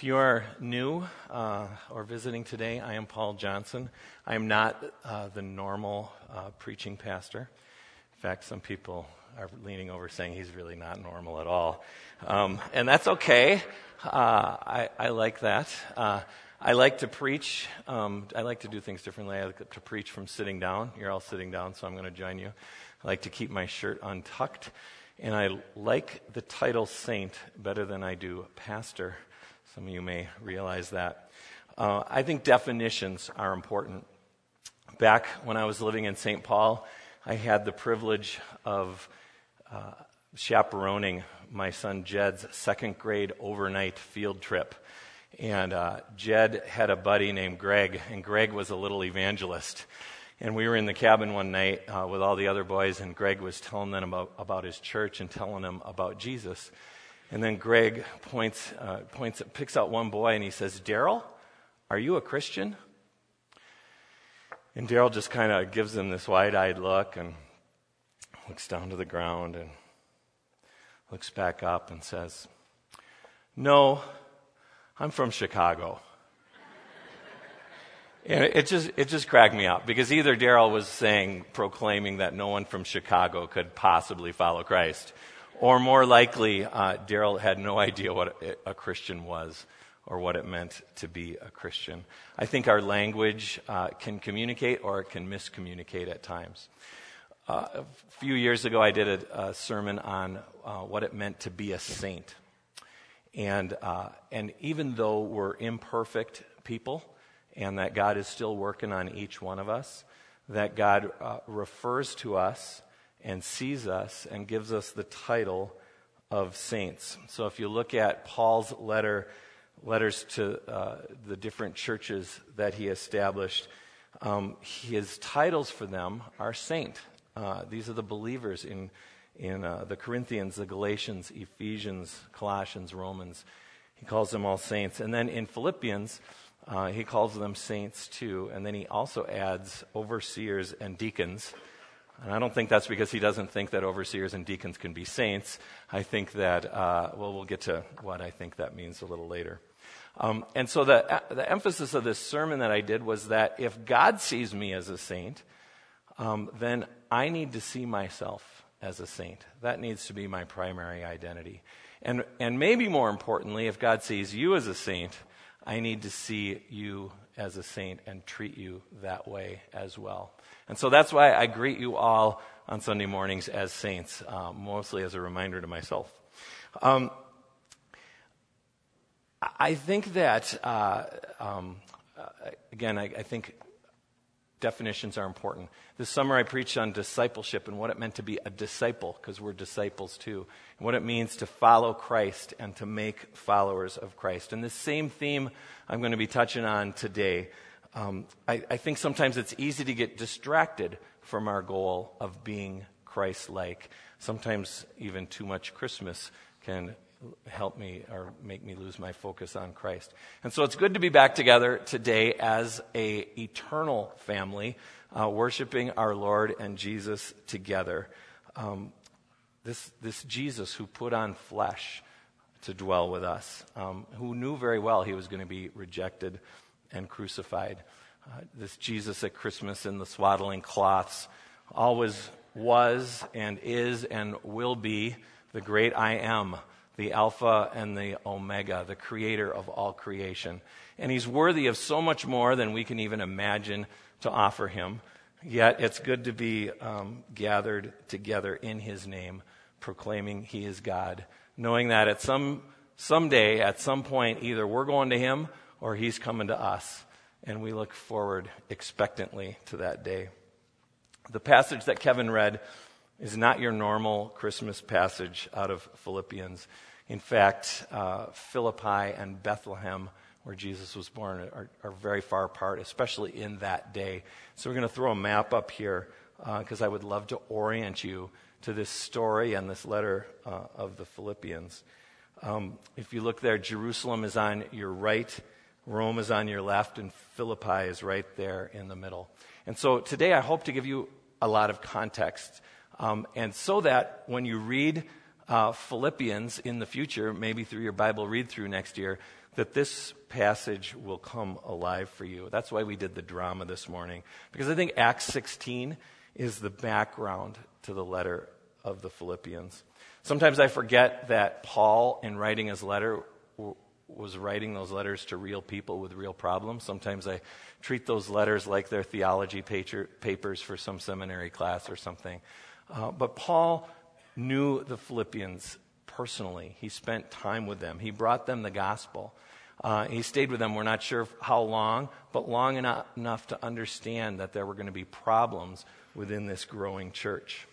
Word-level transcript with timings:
If 0.00 0.04
you 0.04 0.16
are 0.16 0.44
new 0.58 1.04
uh, 1.28 1.66
or 1.90 2.04
visiting 2.04 2.42
today, 2.42 2.80
I 2.80 2.94
am 2.94 3.04
Paul 3.04 3.34
Johnson. 3.34 3.90
I 4.26 4.34
am 4.34 4.48
not 4.48 4.82
uh, 5.04 5.28
the 5.28 5.42
normal 5.42 6.10
uh, 6.34 6.48
preaching 6.58 6.96
pastor. 6.96 7.40
In 7.40 8.22
fact, 8.22 8.44
some 8.44 8.60
people 8.60 9.06
are 9.38 9.50
leaning 9.62 9.90
over 9.90 10.08
saying 10.08 10.32
he's 10.32 10.52
really 10.56 10.74
not 10.74 11.02
normal 11.02 11.38
at 11.38 11.46
all. 11.46 11.84
Um, 12.26 12.60
and 12.72 12.88
that's 12.88 13.08
okay. 13.08 13.62
Uh, 14.02 14.08
I, 14.08 14.88
I, 14.98 15.08
like 15.10 15.40
that. 15.40 15.68
Uh, 15.94 16.20
I 16.62 16.72
like 16.72 16.96
to 17.00 17.06
preach. 17.06 17.68
Um, 17.86 18.26
I 18.34 18.40
like 18.40 18.60
to 18.60 18.68
do 18.68 18.80
things 18.80 19.02
differently. 19.02 19.36
I 19.36 19.44
like 19.44 19.68
to 19.68 19.80
preach 19.82 20.12
from 20.12 20.26
sitting 20.26 20.58
down. 20.60 20.92
You're 20.98 21.10
all 21.10 21.20
sitting 21.20 21.50
down, 21.50 21.74
so 21.74 21.86
I'm 21.86 21.92
going 21.92 22.06
to 22.06 22.10
join 22.10 22.38
you. 22.38 22.54
I 23.04 23.06
like 23.06 23.20
to 23.22 23.28
keep 23.28 23.50
my 23.50 23.66
shirt 23.66 24.00
untucked. 24.02 24.70
And 25.18 25.34
I 25.34 25.58
like 25.76 26.22
the 26.32 26.40
title 26.40 26.86
saint 26.86 27.34
better 27.58 27.84
than 27.84 28.02
I 28.02 28.14
do 28.14 28.46
pastor. 28.56 29.16
Some 29.76 29.86
of 29.86 29.92
you 29.92 30.02
may 30.02 30.26
realize 30.42 30.90
that. 30.90 31.30
Uh, 31.78 32.02
I 32.08 32.24
think 32.24 32.42
definitions 32.42 33.30
are 33.36 33.52
important. 33.52 34.04
Back 34.98 35.26
when 35.44 35.56
I 35.56 35.64
was 35.64 35.80
living 35.80 36.06
in 36.06 36.16
St. 36.16 36.42
Paul, 36.42 36.84
I 37.24 37.34
had 37.34 37.64
the 37.64 37.70
privilege 37.70 38.40
of 38.64 39.08
uh, 39.70 39.92
chaperoning 40.34 41.22
my 41.52 41.70
son 41.70 42.02
Jed's 42.02 42.46
second 42.50 42.98
grade 42.98 43.32
overnight 43.38 43.96
field 43.96 44.40
trip. 44.40 44.74
And 45.38 45.72
uh, 45.72 46.00
Jed 46.16 46.64
had 46.66 46.90
a 46.90 46.96
buddy 46.96 47.30
named 47.30 47.60
Greg, 47.60 48.00
and 48.10 48.24
Greg 48.24 48.52
was 48.52 48.70
a 48.70 48.76
little 48.76 49.04
evangelist. 49.04 49.86
And 50.40 50.56
we 50.56 50.66
were 50.66 50.74
in 50.74 50.86
the 50.86 50.94
cabin 50.94 51.32
one 51.32 51.52
night 51.52 51.82
uh, 51.88 52.08
with 52.08 52.22
all 52.22 52.34
the 52.34 52.48
other 52.48 52.64
boys, 52.64 53.00
and 53.00 53.14
Greg 53.14 53.40
was 53.40 53.60
telling 53.60 53.92
them 53.92 54.02
about, 54.02 54.32
about 54.36 54.64
his 54.64 54.80
church 54.80 55.20
and 55.20 55.30
telling 55.30 55.62
them 55.62 55.80
about 55.84 56.18
Jesus. 56.18 56.72
And 57.30 57.42
then 57.42 57.56
Greg 57.56 58.04
points, 58.22 58.72
uh, 58.78 58.98
points, 59.12 59.40
picks 59.54 59.76
out 59.76 59.90
one 59.90 60.10
boy 60.10 60.34
and 60.34 60.42
he 60.42 60.50
says, 60.50 60.80
Daryl, 60.80 61.22
are 61.88 61.98
you 61.98 62.16
a 62.16 62.20
Christian? 62.20 62.76
And 64.74 64.88
Daryl 64.88 65.12
just 65.12 65.30
kind 65.30 65.52
of 65.52 65.70
gives 65.70 65.96
him 65.96 66.10
this 66.10 66.26
wide 66.26 66.54
eyed 66.54 66.78
look 66.78 67.16
and 67.16 67.34
looks 68.48 68.66
down 68.66 68.90
to 68.90 68.96
the 68.96 69.04
ground 69.04 69.54
and 69.54 69.70
looks 71.12 71.30
back 71.30 71.62
up 71.62 71.90
and 71.90 72.02
says, 72.02 72.48
No, 73.56 74.00
I'm 74.98 75.10
from 75.10 75.30
Chicago. 75.30 76.00
and 78.26 78.44
it 78.44 78.66
just, 78.66 78.90
it 78.96 79.08
just 79.08 79.28
cracked 79.28 79.54
me 79.54 79.66
up 79.66 79.86
because 79.86 80.12
either 80.12 80.36
Daryl 80.36 80.70
was 80.70 80.88
saying, 80.88 81.44
proclaiming 81.52 82.18
that 82.18 82.34
no 82.34 82.48
one 82.48 82.64
from 82.64 82.82
Chicago 82.84 83.46
could 83.46 83.74
possibly 83.74 84.32
follow 84.32 84.64
Christ, 84.64 85.12
or 85.60 85.78
more 85.78 86.06
likely, 86.06 86.64
uh, 86.64 86.96
Daryl 87.06 87.38
had 87.38 87.58
no 87.58 87.78
idea 87.78 88.12
what 88.12 88.36
a, 88.64 88.74
Christian 88.74 89.24
was 89.24 89.66
or 90.06 90.18
what 90.18 90.34
it 90.34 90.46
meant 90.46 90.80
to 90.96 91.06
be 91.06 91.36
a 91.40 91.50
Christian. 91.50 92.04
I 92.38 92.46
think 92.46 92.66
our 92.66 92.80
language 92.80 93.60
uh, 93.68 93.88
can 93.88 94.18
communicate 94.18 94.80
or 94.82 95.00
it 95.00 95.10
can 95.10 95.28
miscommunicate 95.28 96.08
at 96.08 96.22
times. 96.22 96.68
Uh, 97.46 97.66
a 97.74 97.84
few 98.20 98.34
years 98.34 98.64
ago, 98.64 98.80
I 98.80 98.90
did 98.90 99.08
a, 99.08 99.48
a 99.48 99.54
sermon 99.54 99.98
on 99.98 100.38
uh, 100.64 100.78
what 100.78 101.02
it 101.02 101.12
meant 101.12 101.40
to 101.40 101.50
be 101.50 101.72
a 101.72 101.78
saint. 101.78 102.34
And, 103.34 103.76
uh, 103.82 104.08
and 104.32 104.52
even 104.60 104.94
though 104.94 105.20
we're 105.20 105.56
imperfect 105.58 106.42
people 106.64 107.04
and 107.54 107.78
that 107.78 107.94
God 107.94 108.16
is 108.16 108.26
still 108.26 108.56
working 108.56 108.92
on 108.92 109.10
each 109.10 109.42
one 109.42 109.58
of 109.58 109.68
us, 109.68 110.04
that 110.48 110.74
God 110.74 111.12
uh, 111.20 111.38
refers 111.46 112.14
to 112.16 112.36
us 112.36 112.82
and 113.24 113.42
sees 113.42 113.86
us 113.86 114.26
and 114.30 114.46
gives 114.46 114.72
us 114.72 114.90
the 114.90 115.04
title 115.04 115.72
of 116.30 116.56
saints. 116.56 117.18
So 117.28 117.46
if 117.46 117.58
you 117.58 117.68
look 117.68 117.94
at 117.94 118.24
Paul's 118.24 118.72
letter, 118.78 119.28
letters 119.82 120.24
to 120.30 120.60
uh, 120.70 120.96
the 121.26 121.36
different 121.36 121.74
churches 121.74 122.40
that 122.56 122.74
he 122.74 122.88
established, 122.88 123.68
um, 124.22 124.56
his 124.60 125.18
titles 125.18 125.70
for 125.70 125.86
them 125.86 126.22
are 126.38 126.52
saint. 126.52 127.00
Uh, 127.36 127.62
these 127.68 127.88
are 127.88 127.94
the 127.94 128.02
believers 128.02 128.64
in, 128.64 128.90
in 129.36 129.64
uh, 129.64 129.84
the 129.88 129.96
Corinthians, 129.96 130.56
the 130.56 130.66
Galatians, 130.66 131.32
Ephesians, 131.34 132.20
Colossians, 132.32 132.92
Romans. 132.92 133.44
He 133.94 134.06
calls 134.06 134.30
them 134.30 134.44
all 134.46 134.58
saints. 134.58 135.00
And 135.00 135.12
then 135.12 135.28
in 135.28 135.46
Philippians, 135.46 136.20
uh, 136.66 136.88
he 136.88 137.04
calls 137.04 137.34
them 137.34 137.54
saints 137.54 138.08
too. 138.08 138.50
And 138.52 138.64
then 138.64 138.74
he 138.74 138.86
also 138.86 139.26
adds 139.26 139.84
overseers 139.94 140.72
and 140.72 140.96
deacons. 140.96 141.54
And 142.22 142.32
I 142.32 142.38
don't 142.38 142.52
think 142.52 142.68
that's 142.68 142.86
because 142.86 143.10
he 143.10 143.18
doesn't 143.18 143.50
think 143.50 143.70
that 143.70 143.82
overseers 143.82 144.34
and 144.34 144.44
deacons 144.44 144.76
can 144.76 144.92
be 144.92 145.04
saints. 145.04 145.58
I 145.90 146.02
think 146.02 146.32
that, 146.32 146.72
uh, 146.72 147.12
well, 147.16 147.32
we'll 147.32 147.44
get 147.44 147.62
to 147.62 147.82
what 148.02 148.20
I 148.20 148.30
think 148.30 148.56
that 148.56 148.76
means 148.76 149.00
a 149.00 149.06
little 149.06 149.26
later. 149.26 149.60
Um, 150.18 150.44
and 150.54 150.68
so 150.68 150.84
the, 150.84 151.22
the 151.30 151.50
emphasis 151.50 151.94
of 151.94 152.04
this 152.04 152.18
sermon 152.18 152.58
that 152.58 152.70
I 152.70 152.82
did 152.82 153.02
was 153.02 153.28
that 153.28 153.56
if 153.58 153.84
God 153.84 154.20
sees 154.20 154.54
me 154.54 154.74
as 154.74 154.90
a 154.90 154.98
saint, 154.98 155.42
um, 156.18 156.50
then 156.58 156.84
I 157.10 157.30
need 157.30 157.52
to 157.52 157.60
see 157.60 157.86
myself 157.86 158.64
as 158.82 159.00
a 159.00 159.06
saint. 159.06 159.44
That 159.62 159.80
needs 159.80 160.06
to 160.06 160.12
be 160.12 160.26
my 160.26 160.44
primary 160.44 161.04
identity. 161.04 161.62
And, 162.02 162.24
and 162.38 162.58
maybe 162.58 162.88
more 162.88 163.08
importantly, 163.08 163.66
if 163.66 163.78
God 163.78 164.02
sees 164.02 164.34
you 164.34 164.56
as 164.56 164.66
a 164.66 164.74
saint, 164.74 165.16
I 165.66 165.80
need 165.80 166.02
to 166.02 166.10
see 166.10 166.62
you 166.68 167.12
as 167.40 167.56
a 167.56 167.62
saint 167.62 168.00
and 168.06 168.24
treat 168.26 168.56
you 168.58 168.82
that 169.02 169.26
way 169.26 169.62
as 169.72 169.98
well. 169.98 170.30
And 170.68 170.76
so 170.76 170.90
that's 170.90 171.12
why 171.12 171.34
I 171.34 171.46
greet 171.46 171.78
you 171.78 171.96
all 171.96 172.42
on 172.68 172.82
Sunday 172.82 173.06
mornings 173.06 173.48
as 173.48 173.72
saints, 173.72 174.22
uh, 174.28 174.52
mostly 174.52 175.02
as 175.02 175.14
a 175.14 175.20
reminder 175.20 175.60
to 175.60 175.66
myself. 175.66 176.12
Um, 176.82 177.10
I 179.58 179.74
think 179.74 180.12
that, 180.12 180.60
uh, 180.62 181.04
um, 181.40 181.76
uh, 182.16 182.26
again, 182.72 182.98
I, 182.98 183.04
I, 183.04 183.22
think 183.22 183.54
definitions 184.60 185.18
are 185.18 185.26
important. 185.26 185.68
This 185.98 186.08
summer 186.08 186.36
I 186.36 186.42
preached 186.42 186.76
on 186.76 186.92
discipleship 186.92 187.68
and 187.68 187.78
what 187.78 187.90
it 187.90 187.98
meant 187.98 188.14
to 188.16 188.22
be 188.22 188.38
a 188.44 188.50
disciple, 188.50 189.18
because 189.20 189.40
we're 189.40 189.52
disciples 189.52 190.16
too, 190.16 190.46
and 190.78 190.84
what 190.84 190.94
it 190.94 191.02
means 191.02 191.36
to 191.36 191.46
follow 191.46 191.92
Christ 191.94 192.54
and 192.58 192.76
to 192.76 192.86
make 192.86 193.36
followers 193.36 193.96
of 193.96 194.16
Christ. 194.16 194.52
And 194.52 194.62
this 194.62 194.74
same 194.74 195.10
theme 195.10 195.50
I'm 195.88 196.00
going 196.00 196.12
to 196.12 196.16
be 196.16 196.26
touching 196.26 196.64
on 196.64 196.92
today. 196.92 197.48
Um, 197.94 198.26
I, 198.46 198.62
I 198.70 198.76
think 198.76 198.98
sometimes 198.98 199.36
it's 199.36 199.54
easy 199.58 199.84
to 199.84 199.94
get 199.94 200.16
distracted 200.16 200.98
from 201.22 201.48
our 201.48 201.62
goal 201.62 202.14
of 202.20 202.44
being 202.44 202.86
Christ 203.04 203.50
like. 203.50 203.90
Sometimes 204.18 204.86
even 204.98 205.26
too 205.26 205.46
much 205.46 205.74
Christmas 205.74 206.30
can 206.62 206.94
help 207.46 207.78
me 207.78 208.04
or 208.10 208.32
make 208.42 208.64
me 208.64 208.74
lose 208.74 208.98
my 208.98 209.12
focus 209.12 209.56
on 209.56 209.72
Christ. 209.72 210.12
And 210.42 210.52
so 210.52 210.62
it's 210.64 210.76
good 210.76 210.94
to 210.94 211.00
be 211.00 211.10
back 211.10 211.34
together 211.34 211.78
today 211.78 212.34
as 212.34 212.80
a 212.94 213.28
eternal 213.38 214.12
family, 214.18 214.76
uh, 215.18 215.28
worshiping 215.28 215.90
our 215.92 216.14
Lord 216.14 216.54
and 216.58 216.78
Jesus 216.78 217.34
together. 217.46 218.08
Um, 218.56 218.92
this, 219.64 219.90
this 220.00 220.22
Jesus 220.24 220.72
who 220.74 220.86
put 220.86 221.12
on 221.12 221.34
flesh 221.34 222.02
to 222.62 222.74
dwell 222.74 223.10
with 223.10 223.24
us, 223.24 223.64
um, 223.76 224.06
who 224.16 224.34
knew 224.34 224.56
very 224.56 224.78
well 224.78 225.02
he 225.02 225.12
was 225.12 225.28
going 225.28 225.40
to 225.40 225.46
be 225.46 225.70
rejected 225.74 226.40
and 226.92 227.08
crucified. 227.08 227.78
Uh, 228.26 228.40
this 228.54 228.76
Jesus 228.76 229.22
at 229.24 229.34
Christmas 229.34 229.86
in 229.86 229.98
the 229.98 230.06
swaddling 230.06 230.60
cloths 230.60 231.28
always 231.72 232.30
was 232.54 233.24
and 233.34 233.58
is 233.62 234.04
and 234.04 234.36
will 234.42 234.76
be 234.76 235.16
the 235.52 235.60
great 235.60 235.92
I 235.96 236.14
am 236.14 236.56
the 237.00 237.12
Alpha 237.14 237.70
and 237.74 237.96
the 237.96 238.18
Omega, 238.26 238.84
the 238.86 238.94
creator 238.94 239.50
of 239.50 239.70
all 239.70 239.94
creation. 239.94 240.60
And 240.98 241.10
he's 241.10 241.26
worthy 241.26 241.66
of 241.66 241.78
so 241.78 242.02
much 242.02 242.26
more 242.26 242.54
than 242.56 242.74
we 242.74 242.84
can 242.84 243.00
even 243.00 243.22
imagine 243.22 243.86
to 244.20 244.28
offer 244.28 244.68
him. 244.68 245.00
Yet 245.42 245.80
it's 245.80 245.98
good 245.98 246.24
to 246.24 246.34
be 246.34 246.70
um, 246.70 247.24
gathered 247.34 247.94
together 248.08 248.54
in 248.54 248.80
his 248.80 249.06
name, 249.06 249.42
proclaiming 249.80 250.42
he 250.42 250.66
is 250.66 250.80
God, 250.80 251.24
knowing 251.56 251.88
that 251.88 252.06
at 252.06 252.20
some 252.20 252.60
someday, 252.98 253.60
at 253.60 253.80
some 253.80 254.02
point, 254.02 254.42
either 254.42 254.66
we're 254.66 254.84
going 254.84 255.08
to 255.08 255.18
him 255.18 255.48
or 255.80 255.96
he's 255.96 256.18
coming 256.18 256.48
to 256.48 256.60
us. 256.60 257.02
And 257.44 257.62
we 257.62 257.72
look 257.72 257.94
forward 257.94 258.50
expectantly 258.68 259.56
to 259.66 259.78
that 259.78 260.04
day. 260.04 260.28
The 261.32 261.40
passage 261.40 261.86
that 261.86 261.98
Kevin 261.98 262.30
read 262.30 262.60
is 263.18 263.38
not 263.38 263.58
your 263.58 263.72
normal 263.72 264.28
Christmas 264.28 264.82
passage 264.82 265.48
out 265.54 265.70
of 265.70 265.88
Philippians. 265.96 266.68
In 267.10 267.18
fact, 267.18 267.84
uh, 267.90 268.26
Philippi 268.26 268.86
and 269.18 269.42
Bethlehem, 269.42 270.10
where 270.44 270.54
Jesus 270.54 270.94
was 270.94 271.08
born, 271.08 271.40
are, 271.40 271.68
are, 271.82 271.90
very 271.90 272.20
far 272.20 272.44
apart, 272.44 272.78
especially 272.78 273.36
in 273.36 273.58
that 273.58 273.92
day. 273.92 274.22
So 274.54 274.70
we're 274.70 274.74
going 274.74 274.88
to 274.88 274.94
throw 274.94 275.10
a 275.10 275.16
map 275.16 275.52
up 275.52 275.72
here 275.72 276.06
because 276.38 276.80
uh, 276.80 276.84
I 276.84 276.88
would 276.88 277.02
love 277.02 277.26
to 277.26 277.40
orient 277.48 278.04
you 278.04 278.30
to 278.62 278.72
this 278.72 278.88
story 278.88 279.54
and 279.54 279.68
this 279.68 279.84
letter 279.84 280.24
uh, 280.46 280.66
of 280.76 280.98
the 280.98 281.04
Philippians. 281.04 281.82
Um, 282.42 282.78
if 282.96 283.12
you 283.12 283.22
look 283.22 283.40
there, 283.40 283.58
Jerusalem 283.58 284.22
is 284.22 284.36
on 284.36 284.62
your 284.70 284.92
right, 284.92 285.36
Rome 285.86 286.20
is 286.20 286.30
on 286.30 286.46
your 286.46 286.62
left, 286.62 287.00
and 287.00 287.12
Philippi 287.34 287.88
is 287.88 288.04
right 288.04 288.26
there 288.36 288.70
in 288.72 288.86
the 288.86 288.94
middle. 288.94 289.28
And 289.66 289.76
so 289.76 289.98
today 289.98 290.32
I 290.32 290.40
hope 290.42 290.62
to 290.64 290.72
give 290.72 290.86
you 290.86 291.08
a 291.42 291.48
lot 291.48 291.70
of 291.70 291.82
context. 291.82 292.60
Um, 293.00 293.26
and 293.34 293.52
so 293.52 293.80
that 293.80 294.22
when 294.26 294.44
you 294.44 294.58
read 294.58 295.02
uh, 295.50 295.72
Philippians 295.72 296.60
in 296.60 296.78
the 296.78 296.86
future, 296.86 297.34
maybe 297.34 297.64
through 297.64 297.82
your 297.82 297.92
Bible 297.92 298.26
read 298.26 298.48
through 298.48 298.68
next 298.68 298.96
year, 298.96 299.18
that 299.56 299.74
this 299.74 300.14
passage 300.28 300.94
will 300.94 301.18
come 301.18 301.58
alive 301.66 302.08
for 302.10 302.24
you. 302.24 302.48
That's 302.50 302.70
why 302.70 302.84
we 302.84 302.94
did 302.94 303.16
the 303.16 303.22
drama 303.22 303.64
this 303.64 303.88
morning, 303.88 304.22
because 304.52 304.68
I 304.68 304.76
think 304.76 304.92
Acts 304.96 305.24
16 305.24 305.96
is 306.36 306.60
the 306.60 306.70
background 306.70 307.58
to 307.82 307.92
the 307.92 308.04
letter 308.04 308.48
of 308.84 309.02
the 309.02 309.10
Philippians. 309.10 309.82
Sometimes 310.22 310.60
I 310.60 310.68
forget 310.68 311.28
that 311.28 311.64
Paul, 311.64 312.20
in 312.22 312.38
writing 312.38 312.68
his 312.68 312.82
letter, 312.82 313.24
was 314.06 314.38
writing 314.38 314.74
those 314.74 314.92
letters 314.92 315.24
to 315.26 315.36
real 315.36 315.62
people 315.62 315.98
with 315.98 316.12
real 316.12 316.32
problems. 316.32 316.84
Sometimes 316.84 317.26
I 317.26 317.40
treat 317.82 318.06
those 318.06 318.28
letters 318.28 318.66
like 318.66 318.88
they're 318.88 319.02
theology 319.02 319.62
papers 319.62 320.60
for 320.60 320.76
some 320.76 321.00
seminary 321.00 321.50
class 321.50 321.90
or 321.90 321.96
something. 321.96 322.40
Uh, 322.92 323.10
but 323.10 323.36
Paul 323.36 323.88
knew 324.36 324.84
the 324.84 324.96
Philippians 324.96 325.78
personally. 326.06 326.76
He 326.80 326.88
spent 326.88 327.30
time 327.30 327.66
with 327.66 327.80
them. 327.80 327.98
He 327.98 328.10
brought 328.10 328.46
them 328.46 328.62
the 328.62 328.70
gospel. 328.70 329.34
Uh, 329.82 330.06
he 330.06 330.22
stayed 330.22 330.50
with 330.50 330.60
them. 330.60 330.74
We're 330.74 330.82
not 330.82 331.02
sure 331.02 331.26
how 331.40 331.62
long, 331.62 332.08
but 332.32 332.48
long 332.48 332.76
enough, 332.76 333.06
enough 333.16 333.46
to 333.48 333.64
understand 333.64 334.40
that 334.40 334.52
there 334.52 334.66
were 334.66 334.74
going 334.74 334.86
to 334.86 334.92
be 334.92 335.04
problems 335.04 335.84
within 336.14 336.46
this 336.46 336.64
growing 336.64 337.12
church. 337.12 337.66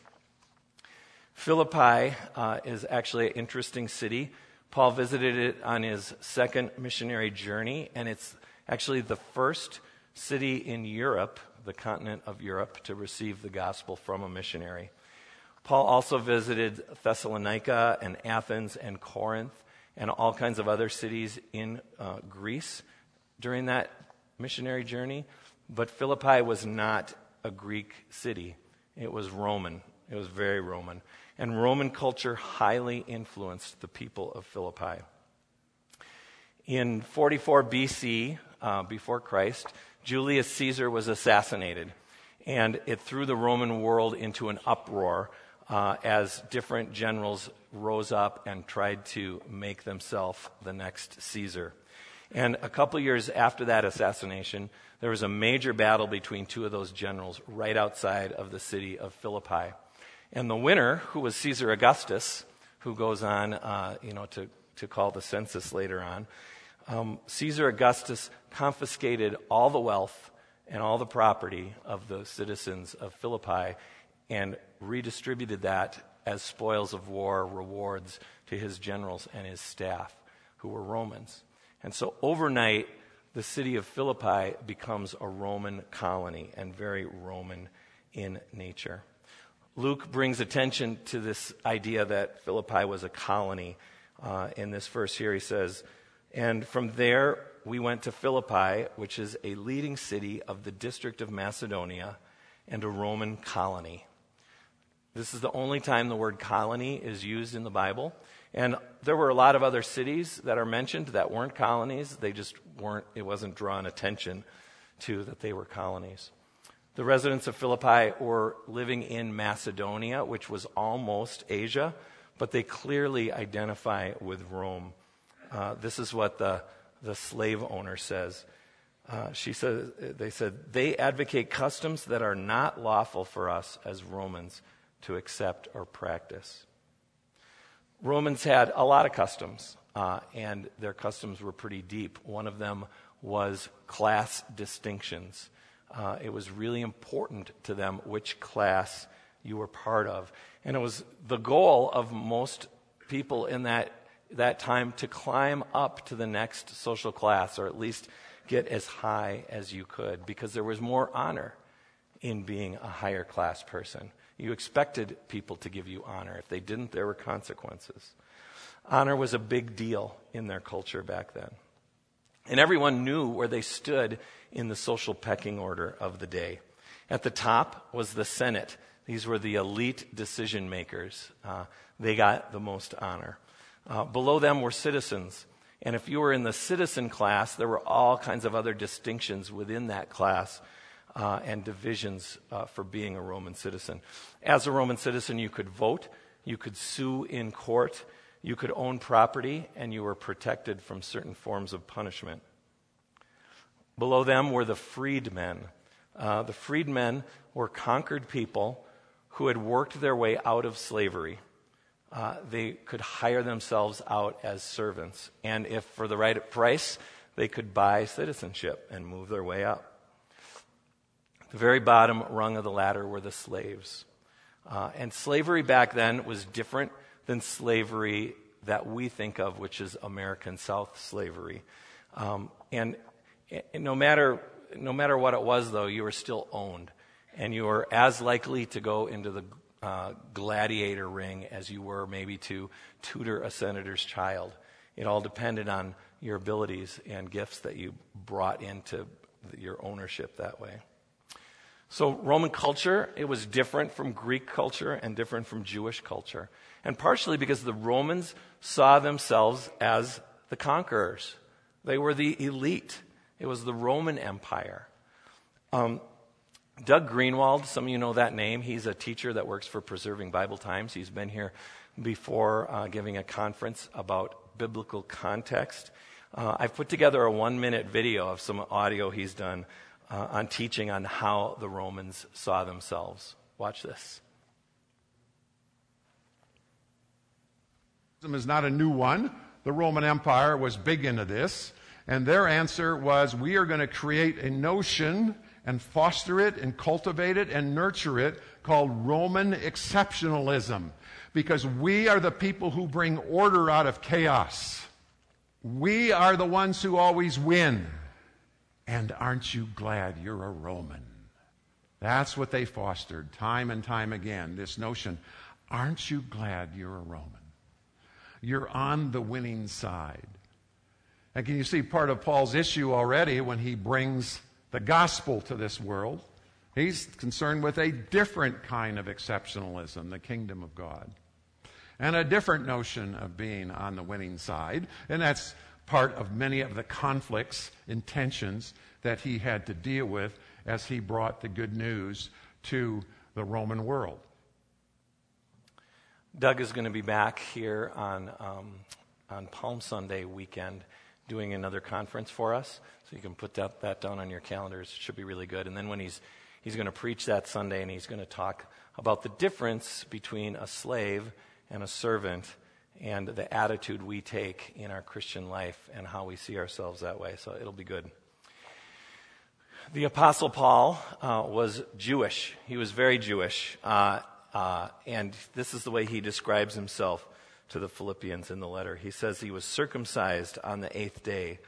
Philippi 1.34 2.16
uh, 2.36 2.60
is 2.64 2.86
actually 2.90 3.28
an 3.28 3.34
interesting 3.34 3.88
city. 3.88 4.32
Paul 4.72 4.92
visited 4.92 5.36
it 5.36 5.64
on 5.64 5.84
his 5.84 6.14
second 6.20 6.72
missionary 6.78 7.30
journey, 7.30 7.90
and 7.94 8.08
it's 8.08 8.36
actually 8.68 9.02
the 9.02 9.18
first 9.18 9.80
city 10.14 10.56
in 10.58 10.86
Europe, 10.86 11.40
the 11.66 11.74
continent 11.74 12.22
of 12.26 12.42
Europe, 12.42 12.84
to 12.86 12.96
receive 12.96 13.42
the 13.42 13.50
gospel 13.50 13.96
from 13.96 14.24
a 14.24 14.30
missionary. 14.30 14.90
Paul 15.68 15.86
also 15.86 16.18
visited 16.18 16.82
Thessalonica 17.04 18.00
and 18.02 18.18
Athens 18.26 18.76
and 18.76 19.00
Corinth 19.00 19.54
and 19.96 20.10
all 20.10 20.34
kinds 20.34 20.58
of 20.58 20.68
other 20.68 20.90
cities 20.90 21.40
in 21.54 21.82
uh, 22.00 22.20
Greece 22.28 22.82
during 23.40 23.66
that 23.66 23.92
missionary 24.40 24.84
journey. 24.84 25.26
But 25.70 25.92
Philippi 25.92 26.42
was 26.42 26.66
not 26.66 27.14
a 27.44 27.52
Greek 27.52 27.94
city, 28.10 28.56
it 28.96 29.12
was 29.12 29.30
Roman. 29.30 29.82
It 30.10 30.16
was 30.16 30.28
very 30.28 30.62
Roman 30.62 31.02
and 31.38 31.62
Roman 31.62 31.90
culture 31.90 32.36
highly 32.36 33.04
influenced 33.08 33.80
the 33.82 33.88
people 33.88 34.32
of 34.32 34.46
Philippi. 34.46 35.02
In 36.66 37.02
44 37.02 37.64
BC, 37.64 38.40
uh, 38.62 38.84
before 38.84 39.20
Christ, 39.20 39.68
Julius 40.04 40.48
Caesar 40.48 40.90
was 40.90 41.08
assassinated, 41.08 41.94
and 42.46 42.80
it 42.86 43.00
threw 43.00 43.26
the 43.26 43.36
Roman 43.36 43.82
world 43.82 44.16
into 44.16 44.50
an 44.50 44.60
uproar 44.66 45.30
uh, 45.70 45.96
as 46.04 46.42
different 46.50 46.94
generals 46.94 47.50
rose 47.72 48.12
up 48.12 48.48
and 48.48 48.66
tried 48.68 49.06
to 49.06 49.42
make 49.50 49.84
themselves 49.84 50.50
the 50.64 50.74
next 50.74 51.22
Caesar. 51.22 51.74
And 52.32 52.58
a 52.62 52.70
couple 52.70 53.00
years 53.00 53.30
after 53.30 53.66
that 53.66 53.86
assassination, 53.86 54.70
there 55.00 55.10
was 55.10 55.24
a 55.24 55.30
major 55.30 55.74
battle 55.74 56.08
between 56.08 56.46
two 56.46 56.66
of 56.66 56.72
those 56.72 56.92
generals 56.92 57.40
right 57.48 57.78
outside 57.78 58.32
of 58.32 58.52
the 58.52 58.60
city 58.60 58.98
of 58.98 59.14
Philippi. 59.14 59.74
And 60.34 60.50
the 60.50 60.56
winner, 60.56 60.98
who 60.98 61.22
was 61.22 61.36
Caesar 61.38 61.72
Augustus, 61.72 62.44
who 62.80 62.96
goes 62.96 63.24
on, 63.24 63.54
uh, 63.54 63.98
you 64.02 64.14
know, 64.14 64.26
to, 64.28 64.50
to 64.78 64.88
call 64.88 65.12
the 65.12 65.22
census 65.22 65.72
later 65.72 66.02
on, 66.02 66.28
um, 66.88 67.20
Caesar 67.28 67.68
Augustus 67.68 68.30
confiscated 68.50 69.36
all 69.50 69.70
the 69.70 69.80
wealth 69.80 70.32
and 70.68 70.82
all 70.82 70.98
the 70.98 71.06
property 71.06 71.74
of 71.86 72.08
the 72.08 72.26
citizens 72.26 72.94
of 72.94 73.14
Philippi 73.14 73.76
and 74.30 74.58
redistributed 74.80 75.64
that 75.64 76.20
as 76.26 76.42
spoils 76.42 76.94
of 76.94 77.08
war, 77.08 77.48
rewards 77.48 78.20
to 78.48 78.58
his 78.58 78.80
generals 78.80 79.28
and 79.34 79.48
his 79.48 79.62
staff, 79.62 80.14
who 80.58 80.68
were 80.68 80.84
Romans. 80.84 81.44
And 81.82 81.94
so 81.94 82.16
overnight, 82.22 82.88
the 83.34 83.44
city 83.44 83.76
of 83.76 83.86
Philippi 83.86 84.56
becomes 84.66 85.16
a 85.22 85.28
Roman 85.28 85.84
colony 85.92 86.50
and 86.58 86.76
very 86.76 87.06
Roman 87.06 87.70
in 88.14 88.40
nature. 88.52 89.04
Luke 89.76 90.12
brings 90.12 90.40
attention 90.40 90.98
to 91.06 91.20
this 91.20 91.54
idea 91.66 92.04
that 92.04 92.44
Philippi 92.44 92.84
was 92.84 93.04
a 93.04 93.10
colony. 93.10 93.78
Uh, 94.22 94.50
in 94.58 94.72
this 94.72 94.88
verse 94.88 95.16
here, 95.16 95.34
he 95.34 95.40
says, 95.40 95.84
And 96.34 96.68
from 96.68 96.94
there 96.96 97.46
we 97.64 97.78
went 97.78 98.02
to 98.04 98.12
Philippi, 98.12 98.88
which 98.96 99.20
is 99.20 99.38
a 99.44 99.54
leading 99.54 99.96
city 99.96 100.42
of 100.42 100.64
the 100.64 100.72
district 100.72 101.22
of 101.22 101.30
Macedonia 101.30 102.18
and 102.68 102.84
a 102.84 102.90
Roman 102.90 103.38
colony. 103.38 104.07
This 105.18 105.34
is 105.34 105.42
the 105.42 105.52
only 105.52 105.80
time 105.80 106.10
the 106.10 106.16
word 106.16 106.38
colony 106.38 106.96
is 106.96 107.26
used 107.26 107.56
in 107.56 107.64
the 107.64 107.72
Bible. 107.72 108.14
And 108.54 108.76
there 109.02 109.18
were 109.18 109.30
a 109.30 109.34
lot 109.34 109.56
of 109.56 109.64
other 109.64 109.82
cities 109.82 110.38
that 110.44 110.60
are 110.60 110.66
mentioned 110.66 111.08
that 111.08 111.32
weren't 111.32 111.56
colonies. 111.56 112.18
They 112.18 112.32
just 112.32 112.54
weren't, 112.80 113.06
it 113.16 113.24
wasn't 113.24 113.56
drawn 113.56 113.88
attention 113.88 114.44
to 115.00 115.24
that 115.24 115.40
they 115.40 115.54
were 115.54 115.66
colonies. 115.66 116.30
The 116.94 117.04
residents 117.04 117.48
of 117.48 117.56
Philippi 117.56 118.14
were 118.20 118.58
living 118.68 119.02
in 119.02 119.36
Macedonia, 119.36 120.24
which 120.24 120.52
was 120.52 120.66
almost 120.78 121.46
Asia, 121.50 121.96
but 122.38 122.52
they 122.52 122.62
clearly 122.62 123.32
identify 123.32 124.12
with 124.22 124.44
Rome. 124.52 124.94
Uh, 125.52 125.74
this 125.82 125.98
is 125.98 126.14
what 126.14 126.38
the, 126.38 126.62
the 127.02 127.16
slave 127.16 127.64
owner 127.68 127.98
says. 127.98 128.46
Uh, 129.10 129.34
she 129.34 129.54
says, 129.54 129.90
they 130.00 130.30
said, 130.30 130.74
they 130.74 130.96
advocate 130.96 131.50
customs 131.50 132.06
that 132.06 132.22
are 132.22 132.36
not 132.36 132.80
lawful 132.80 133.26
for 133.26 133.50
us 133.50 133.80
as 133.84 134.04
Romans 134.04 134.62
to 135.04 135.16
accept 135.16 135.68
or 135.74 135.86
practice. 135.86 136.66
Romans 138.02 138.44
had 138.44 138.72
a 138.76 138.86
lot 138.86 139.06
of 139.06 139.12
customs, 139.12 139.78
uh, 139.96 140.20
and 140.34 140.70
their 140.80 140.94
customs 140.94 141.42
were 141.42 141.52
pretty 141.52 141.82
deep. 141.82 142.20
One 142.24 142.48
of 142.48 142.60
them 142.60 142.86
was 143.22 143.70
class 143.88 144.44
distinctions 144.56 145.50
uh, 145.92 146.18
it 146.22 146.32
was 146.32 146.52
really 146.52 146.82
important 146.82 147.52
to 147.64 147.74
them 147.74 148.02
which 148.06 148.40
class 148.40 149.08
you 149.44 149.58
were 149.58 149.68
part 149.68 150.08
of. 150.08 150.32
And 150.66 150.76
it 150.76 150.80
was 150.80 151.04
the 151.28 151.38
goal 151.38 151.90
of 151.92 152.12
most 152.12 152.68
people 153.08 153.46
in 153.46 153.64
that, 153.64 153.92
that 154.32 154.60
time 154.60 154.94
to 154.98 155.08
climb 155.08 155.64
up 155.74 156.06
to 156.08 156.16
the 156.16 156.28
next 156.28 156.76
social 156.76 157.12
class, 157.12 157.58
or 157.58 157.68
at 157.68 157.80
least 157.80 158.10
get 158.48 158.68
as 158.68 158.86
high 158.86 159.46
as 159.50 159.72
you 159.72 159.86
could, 159.86 160.26
because 160.26 160.54
there 160.54 160.64
was 160.64 160.82
more 160.82 161.10
honor 161.14 161.54
in 162.22 162.44
being 162.44 162.76
a 162.76 162.88
higher 162.88 163.24
class 163.24 163.64
person. 163.64 164.12
You 164.38 164.52
expected 164.52 165.18
people 165.28 165.56
to 165.58 165.70
give 165.70 165.88
you 165.88 166.04
honor. 166.06 166.38
If 166.38 166.48
they 166.48 166.60
didn't, 166.60 166.92
there 166.92 167.08
were 167.08 167.14
consequences. 167.14 168.12
Honor 168.86 169.16
was 169.16 169.34
a 169.34 169.40
big 169.40 169.76
deal 169.76 170.16
in 170.34 170.48
their 170.48 170.60
culture 170.60 171.04
back 171.04 171.34
then. 171.34 171.50
And 172.50 172.60
everyone 172.60 173.04
knew 173.04 173.28
where 173.28 173.48
they 173.48 173.62
stood 173.62 174.20
in 174.52 174.70
the 174.70 174.76
social 174.76 175.14
pecking 175.14 175.60
order 175.60 175.96
of 176.00 176.20
the 176.20 176.28
day. 176.28 176.60
At 177.10 177.24
the 177.24 177.30
top 177.30 177.90
was 177.94 178.14
the 178.14 178.26
Senate. 178.26 178.78
These 179.06 179.26
were 179.26 179.40
the 179.40 179.56
elite 179.56 180.16
decision 180.16 180.70
makers. 180.70 181.32
Uh, 181.44 181.66
they 182.00 182.16
got 182.16 182.52
the 182.52 182.60
most 182.60 182.94
honor. 183.00 183.38
Uh, 183.90 184.04
below 184.04 184.40
them 184.40 184.62
were 184.62 184.72
citizens. 184.72 185.46
And 185.82 185.96
if 185.96 186.08
you 186.08 186.20
were 186.20 186.34
in 186.34 186.44
the 186.44 186.54
citizen 186.54 187.10
class, 187.10 187.56
there 187.56 187.68
were 187.68 187.86
all 187.86 188.18
kinds 188.18 188.46
of 188.46 188.56
other 188.56 188.74
distinctions 188.74 189.52
within 189.52 189.88
that 189.88 190.10
class 190.10 190.62
uh, 191.18 191.40
and 191.44 191.64
divisions 191.64 192.38
uh, 192.52 192.66
for 192.66 192.84
being 192.84 193.16
a 193.16 193.22
Roman 193.22 193.56
citizen. 193.56 194.02
As 194.44 194.68
a 194.68 194.72
Roman 194.72 194.98
citizen, 194.98 195.40
you 195.40 195.50
could 195.50 195.68
vote, 195.68 196.08
you 196.46 196.58
could 196.58 196.78
sue 196.78 197.24
in 197.24 197.52
court, 197.52 198.06
you 198.44 198.56
could 198.56 198.72
own 198.76 199.00
property, 199.00 199.68
and 199.76 199.92
you 199.92 200.04
were 200.04 200.16
protected 200.16 200.80
from 200.80 201.02
certain 201.02 201.34
forms 201.34 201.74
of 201.74 201.88
punishment. 201.88 202.44
Below 203.98 204.24
them 204.24 204.52
were 204.52 204.64
the 204.64 204.76
freedmen. 204.76 205.66
Uh, 206.16 206.44
the 206.44 206.54
freedmen 206.54 207.24
were 207.56 207.68
conquered 207.68 208.30
people 208.30 208.86
who 209.30 209.48
had 209.48 209.58
worked 209.58 210.00
their 210.00 210.16
way 210.16 210.38
out 210.46 210.66
of 210.66 210.78
slavery. 210.78 211.40
Uh, 212.12 212.36
they 212.50 212.74
could 212.74 213.02
hire 213.02 213.42
themselves 213.42 214.04
out 214.08 214.40
as 214.44 214.62
servants. 214.62 215.32
And 215.44 215.66
if 215.66 215.84
for 215.84 216.08
the 216.08 216.16
right 216.16 216.50
price, 216.52 217.00
they 217.36 217.48
could 217.48 217.74
buy 217.74 218.06
citizenship 218.06 218.88
and 218.92 219.06
move 219.06 219.30
their 219.30 219.44
way 219.44 219.64
up. 219.64 219.97
The 221.52 221.58
very 221.58 221.80
bottom 221.80 222.24
rung 222.30 222.58
of 222.58 222.64
the 222.64 222.72
ladder 222.72 223.08
were 223.08 223.22
the 223.22 223.32
slaves. 223.32 224.06
Uh, 224.70 224.92
and 224.98 225.14
slavery 225.14 225.62
back 225.62 225.94
then 225.94 226.26
was 226.26 226.44
different 226.46 226.92
than 227.26 227.40
slavery 227.42 228.34
that 228.66 228.86
we 228.86 229.08
think 229.08 229.40
of, 229.40 229.60
which 229.60 229.80
is 229.80 229.96
American 230.04 230.58
South 230.58 231.00
slavery. 231.00 231.64
Um, 232.16 232.52
and 232.72 232.98
no 233.74 233.96
matter, 233.96 234.42
no 234.76 234.92
matter 234.92 235.18
what 235.18 235.34
it 235.34 235.42
was, 235.42 235.72
though, 235.72 235.86
you 235.86 236.04
were 236.04 236.12
still 236.12 236.48
owned. 236.52 236.92
And 237.38 237.54
you 237.54 237.66
were 237.66 237.88
as 237.92 238.20
likely 238.20 238.66
to 238.68 238.82
go 238.82 239.08
into 239.08 239.32
the 239.32 239.44
uh, 239.82 240.14
gladiator 240.34 241.08
ring 241.08 241.46
as 241.46 241.70
you 241.70 241.82
were 241.82 242.08
maybe 242.08 242.38
to 242.38 242.70
tutor 243.02 243.42
a 243.42 243.52
senator's 243.52 244.04
child. 244.04 244.52
It 244.98 245.06
all 245.06 245.22
depended 245.22 245.70
on 245.70 245.96
your 246.20 246.36
abilities 246.36 247.00
and 247.08 247.30
gifts 247.30 247.60
that 247.60 247.78
you 247.78 247.94
brought 248.26 248.62
into 248.62 249.06
your 249.58 249.78
ownership 249.86 250.38
that 250.38 250.60
way. 250.60 250.82
So, 251.90 252.12
Roman 252.16 252.50
culture, 252.50 253.10
it 253.16 253.26
was 253.26 253.46
different 253.46 253.94
from 253.94 254.12
Greek 254.12 254.46
culture 254.46 254.94
and 254.94 255.16
different 255.16 255.48
from 255.48 255.64
Jewish 255.64 256.02
culture. 256.02 256.50
And 256.84 256.98
partially 256.98 257.38
because 257.38 257.64
the 257.64 257.74
Romans 257.74 258.36
saw 258.60 259.00
themselves 259.00 259.70
as 259.80 260.20
the 260.50 260.58
conquerors. 260.58 261.36
They 261.86 261.98
were 261.98 262.14
the 262.14 262.36
elite. 262.44 263.02
It 263.40 263.46
was 263.46 263.64
the 263.64 263.74
Roman 263.74 264.18
Empire. 264.18 264.88
Um, 265.72 266.02
Doug 266.84 267.10
Greengold, 267.10 267.66
some 267.66 267.86
of 267.86 267.90
you 267.90 267.98
know 267.98 268.14
that 268.14 268.36
name. 268.36 268.62
He's 268.62 268.86
a 268.86 268.94
teacher 268.94 269.34
that 269.34 269.48
works 269.48 269.66
for 269.66 269.82
Preserving 269.82 270.32
Bible 270.32 270.58
Times. 270.58 270.94
He's 270.94 271.10
been 271.10 271.30
here 271.30 271.54
before 272.02 272.70
uh, 272.70 272.88
giving 272.88 273.18
a 273.18 273.24
conference 273.24 273.90
about 273.94 274.58
biblical 274.58 275.02
context. 275.02 275.90
Uh, 276.36 276.56
I've 276.60 276.76
put 276.76 276.90
together 276.90 277.24
a 277.24 277.32
one 277.32 277.60
minute 277.60 277.88
video 277.88 278.28
of 278.28 278.42
some 278.42 278.64
audio 278.70 279.10
he's 279.10 279.34
done 279.34 279.66
uh, 280.10 280.28
on 280.32 280.48
teaching 280.48 280.90
on 280.90 281.04
how 281.04 281.58
the 281.60 281.70
Romans 281.70 282.26
saw 282.34 282.64
themselves. 282.64 283.36
Watch 283.58 283.84
this. 283.84 284.22
is 288.24 288.46
not 288.46 288.66
a 288.66 288.70
new 288.70 288.90
one. 288.90 289.32
The 289.64 289.72
Roman 289.72 290.04
Empire 290.04 290.58
was 290.58 290.76
big 290.76 291.06
into 291.06 291.24
this. 291.24 291.72
And 292.08 292.26
their 292.26 292.48
answer 292.48 292.96
was 292.96 293.36
we 293.36 293.58
are 293.58 293.66
going 293.66 293.80
to 293.80 293.88
create 293.88 294.40
a 294.40 294.50
notion 294.50 295.36
and 295.66 295.82
foster 295.82 296.40
it 296.40 296.58
and 296.58 296.78
cultivate 296.78 297.38
it 297.38 297.50
and 297.50 297.76
nurture 297.76 298.20
it 298.20 298.42
called 298.64 299.06
Roman 299.06 299.54
exceptionalism. 299.54 300.92
Because 301.34 301.68
we 301.68 302.08
are 302.08 302.20
the 302.20 302.32
people 302.32 302.72
who 302.72 302.88
bring 302.88 303.18
order 303.18 303.70
out 303.70 303.86
of 303.86 304.02
chaos. 304.02 304.86
We 305.64 306.12
are 306.12 306.38
the 306.38 306.46
ones 306.46 306.82
who 306.82 306.96
always 306.96 307.38
win. 307.38 307.86
And 308.88 309.12
aren't 309.20 309.54
you 309.54 309.68
glad 309.76 310.16
you're 310.24 310.46
a 310.46 310.50
Roman? 310.50 311.06
That's 312.00 312.38
what 312.38 312.52
they 312.52 312.66
fostered 312.66 313.34
time 313.34 313.70
and 313.70 313.84
time 313.84 314.14
again 314.14 314.56
this 314.56 314.78
notion 314.78 315.18
aren't 315.70 316.10
you 316.10 316.22
glad 316.30 316.70
you're 316.78 316.96
a 316.96 317.02
Roman? 317.02 317.34
You're 318.42 318.70
on 318.70 319.12
the 319.12 319.20
winning 319.20 319.68
side. 319.68 320.28
And 321.36 321.46
can 321.46 321.58
you 321.58 321.64
see 321.64 321.82
part 321.82 322.10
of 322.10 322.22
Paul's 322.22 322.56
issue 322.56 322.94
already 322.94 323.42
when 323.42 323.60
he 323.60 323.76
brings 323.76 324.40
the 324.72 324.80
gospel 324.80 325.42
to 325.42 325.56
this 325.56 325.80
world? 325.80 326.22
He's 326.74 327.08
concerned 327.18 327.64
with 327.64 327.80
a 327.80 327.92
different 327.92 328.64
kind 328.64 328.98
of 328.98 329.08
exceptionalism, 329.08 330.10
the 330.10 330.20
kingdom 330.20 330.64
of 330.64 330.74
God, 330.74 331.12
and 332.00 332.16
a 332.16 332.24
different 332.24 332.66
notion 332.66 333.16
of 333.16 333.36
being 333.36 333.72
on 333.72 333.96
the 333.96 334.04
winning 334.04 334.38
side. 334.38 334.88
And 335.10 335.22
that's 335.22 335.54
part 335.88 336.14
of 336.16 336.36
many 336.36 336.62
of 336.62 336.76
the 336.76 336.84
conflicts 336.84 337.72
and 337.88 338.06
tensions 338.06 338.74
that 339.02 339.22
he 339.22 339.40
had 339.40 339.66
to 339.66 339.74
deal 339.74 340.06
with 340.06 340.38
as 340.66 340.86
he 340.86 341.00
brought 341.00 341.42
the 341.42 341.48
good 341.48 341.76
news 341.76 342.30
to 342.62 343.02
the 343.34 343.44
Roman 343.44 343.86
world. 343.86 344.20
Doug 346.38 346.62
is 346.62 346.72
going 346.72 346.86
to 346.86 346.92
be 346.92 347.02
back 347.02 347.40
here 347.40 347.92
on, 347.96 348.30
um, 348.40 348.76
on 349.30 349.48
Palm 349.48 349.82
Sunday 349.82 350.26
weekend 350.26 350.84
doing 351.28 351.54
another 351.54 351.80
conference 351.80 352.30
for 352.30 352.54
us. 352.54 352.80
So 353.10 353.16
you 353.16 353.22
can 353.22 353.34
put 353.34 353.54
that, 353.56 353.82
that 353.82 354.02
down 354.02 354.20
on 354.20 354.30
your 354.30 354.42
calendars. 354.42 354.94
It 354.96 355.02
should 355.02 355.16
be 355.16 355.24
really 355.24 355.48
good. 355.48 355.68
And 355.68 355.76
then 355.76 355.88
when 355.88 356.00
he's, 356.00 356.22
he's 356.62 356.76
going 356.76 356.86
to 356.86 356.92
preach 356.92 357.26
that 357.26 357.48
Sunday 357.48 357.82
and 357.82 357.90
he's 357.90 358.06
going 358.06 358.20
to 358.20 358.26
talk 358.26 358.72
about 358.98 359.24
the 359.24 359.30
difference 359.30 360.04
between 360.10 360.56
a 360.56 360.68
slave 360.68 361.32
and 361.72 361.82
a 361.82 361.88
servant 361.88 362.46
and 363.02 363.28
the 363.28 363.52
attitude 363.54 364.02
we 364.02 364.22
take 364.22 364.74
in 364.76 364.92
our 364.92 365.02
Christian 365.02 365.50
life 365.50 365.90
and 365.94 366.08
how 366.08 366.26
we 366.26 366.36
see 366.36 366.58
ourselves 366.58 367.02
that 367.02 367.20
way. 367.20 367.36
So 367.38 367.56
it'll 367.60 367.72
be 367.72 367.84
good. 367.84 368.10
The 369.94 370.04
Apostle 370.04 370.50
Paul 370.50 371.02
uh, 371.22 371.44
was 371.48 371.82
Jewish. 371.98 372.56
He 372.66 372.76
was 372.76 372.92
very 372.92 373.18
Jewish. 373.18 373.78
Uh, 373.84 374.20
uh, 374.54 374.90
and 375.06 375.34
this 375.56 375.74
is 375.74 375.84
the 375.84 375.92
way 375.92 376.06
he 376.06 376.20
describes 376.20 376.76
himself 376.76 377.26
to 377.70 377.80
the 377.80 377.90
Philippians 377.90 378.52
in 378.52 378.60
the 378.60 378.68
letter. 378.68 378.96
He 378.96 379.12
says 379.12 379.40
he 379.40 379.52
was 379.52 379.66
circumcised 379.66 380.58
on 380.64 380.82
the 380.82 380.98
eighth 380.98 381.24
day 381.24 381.60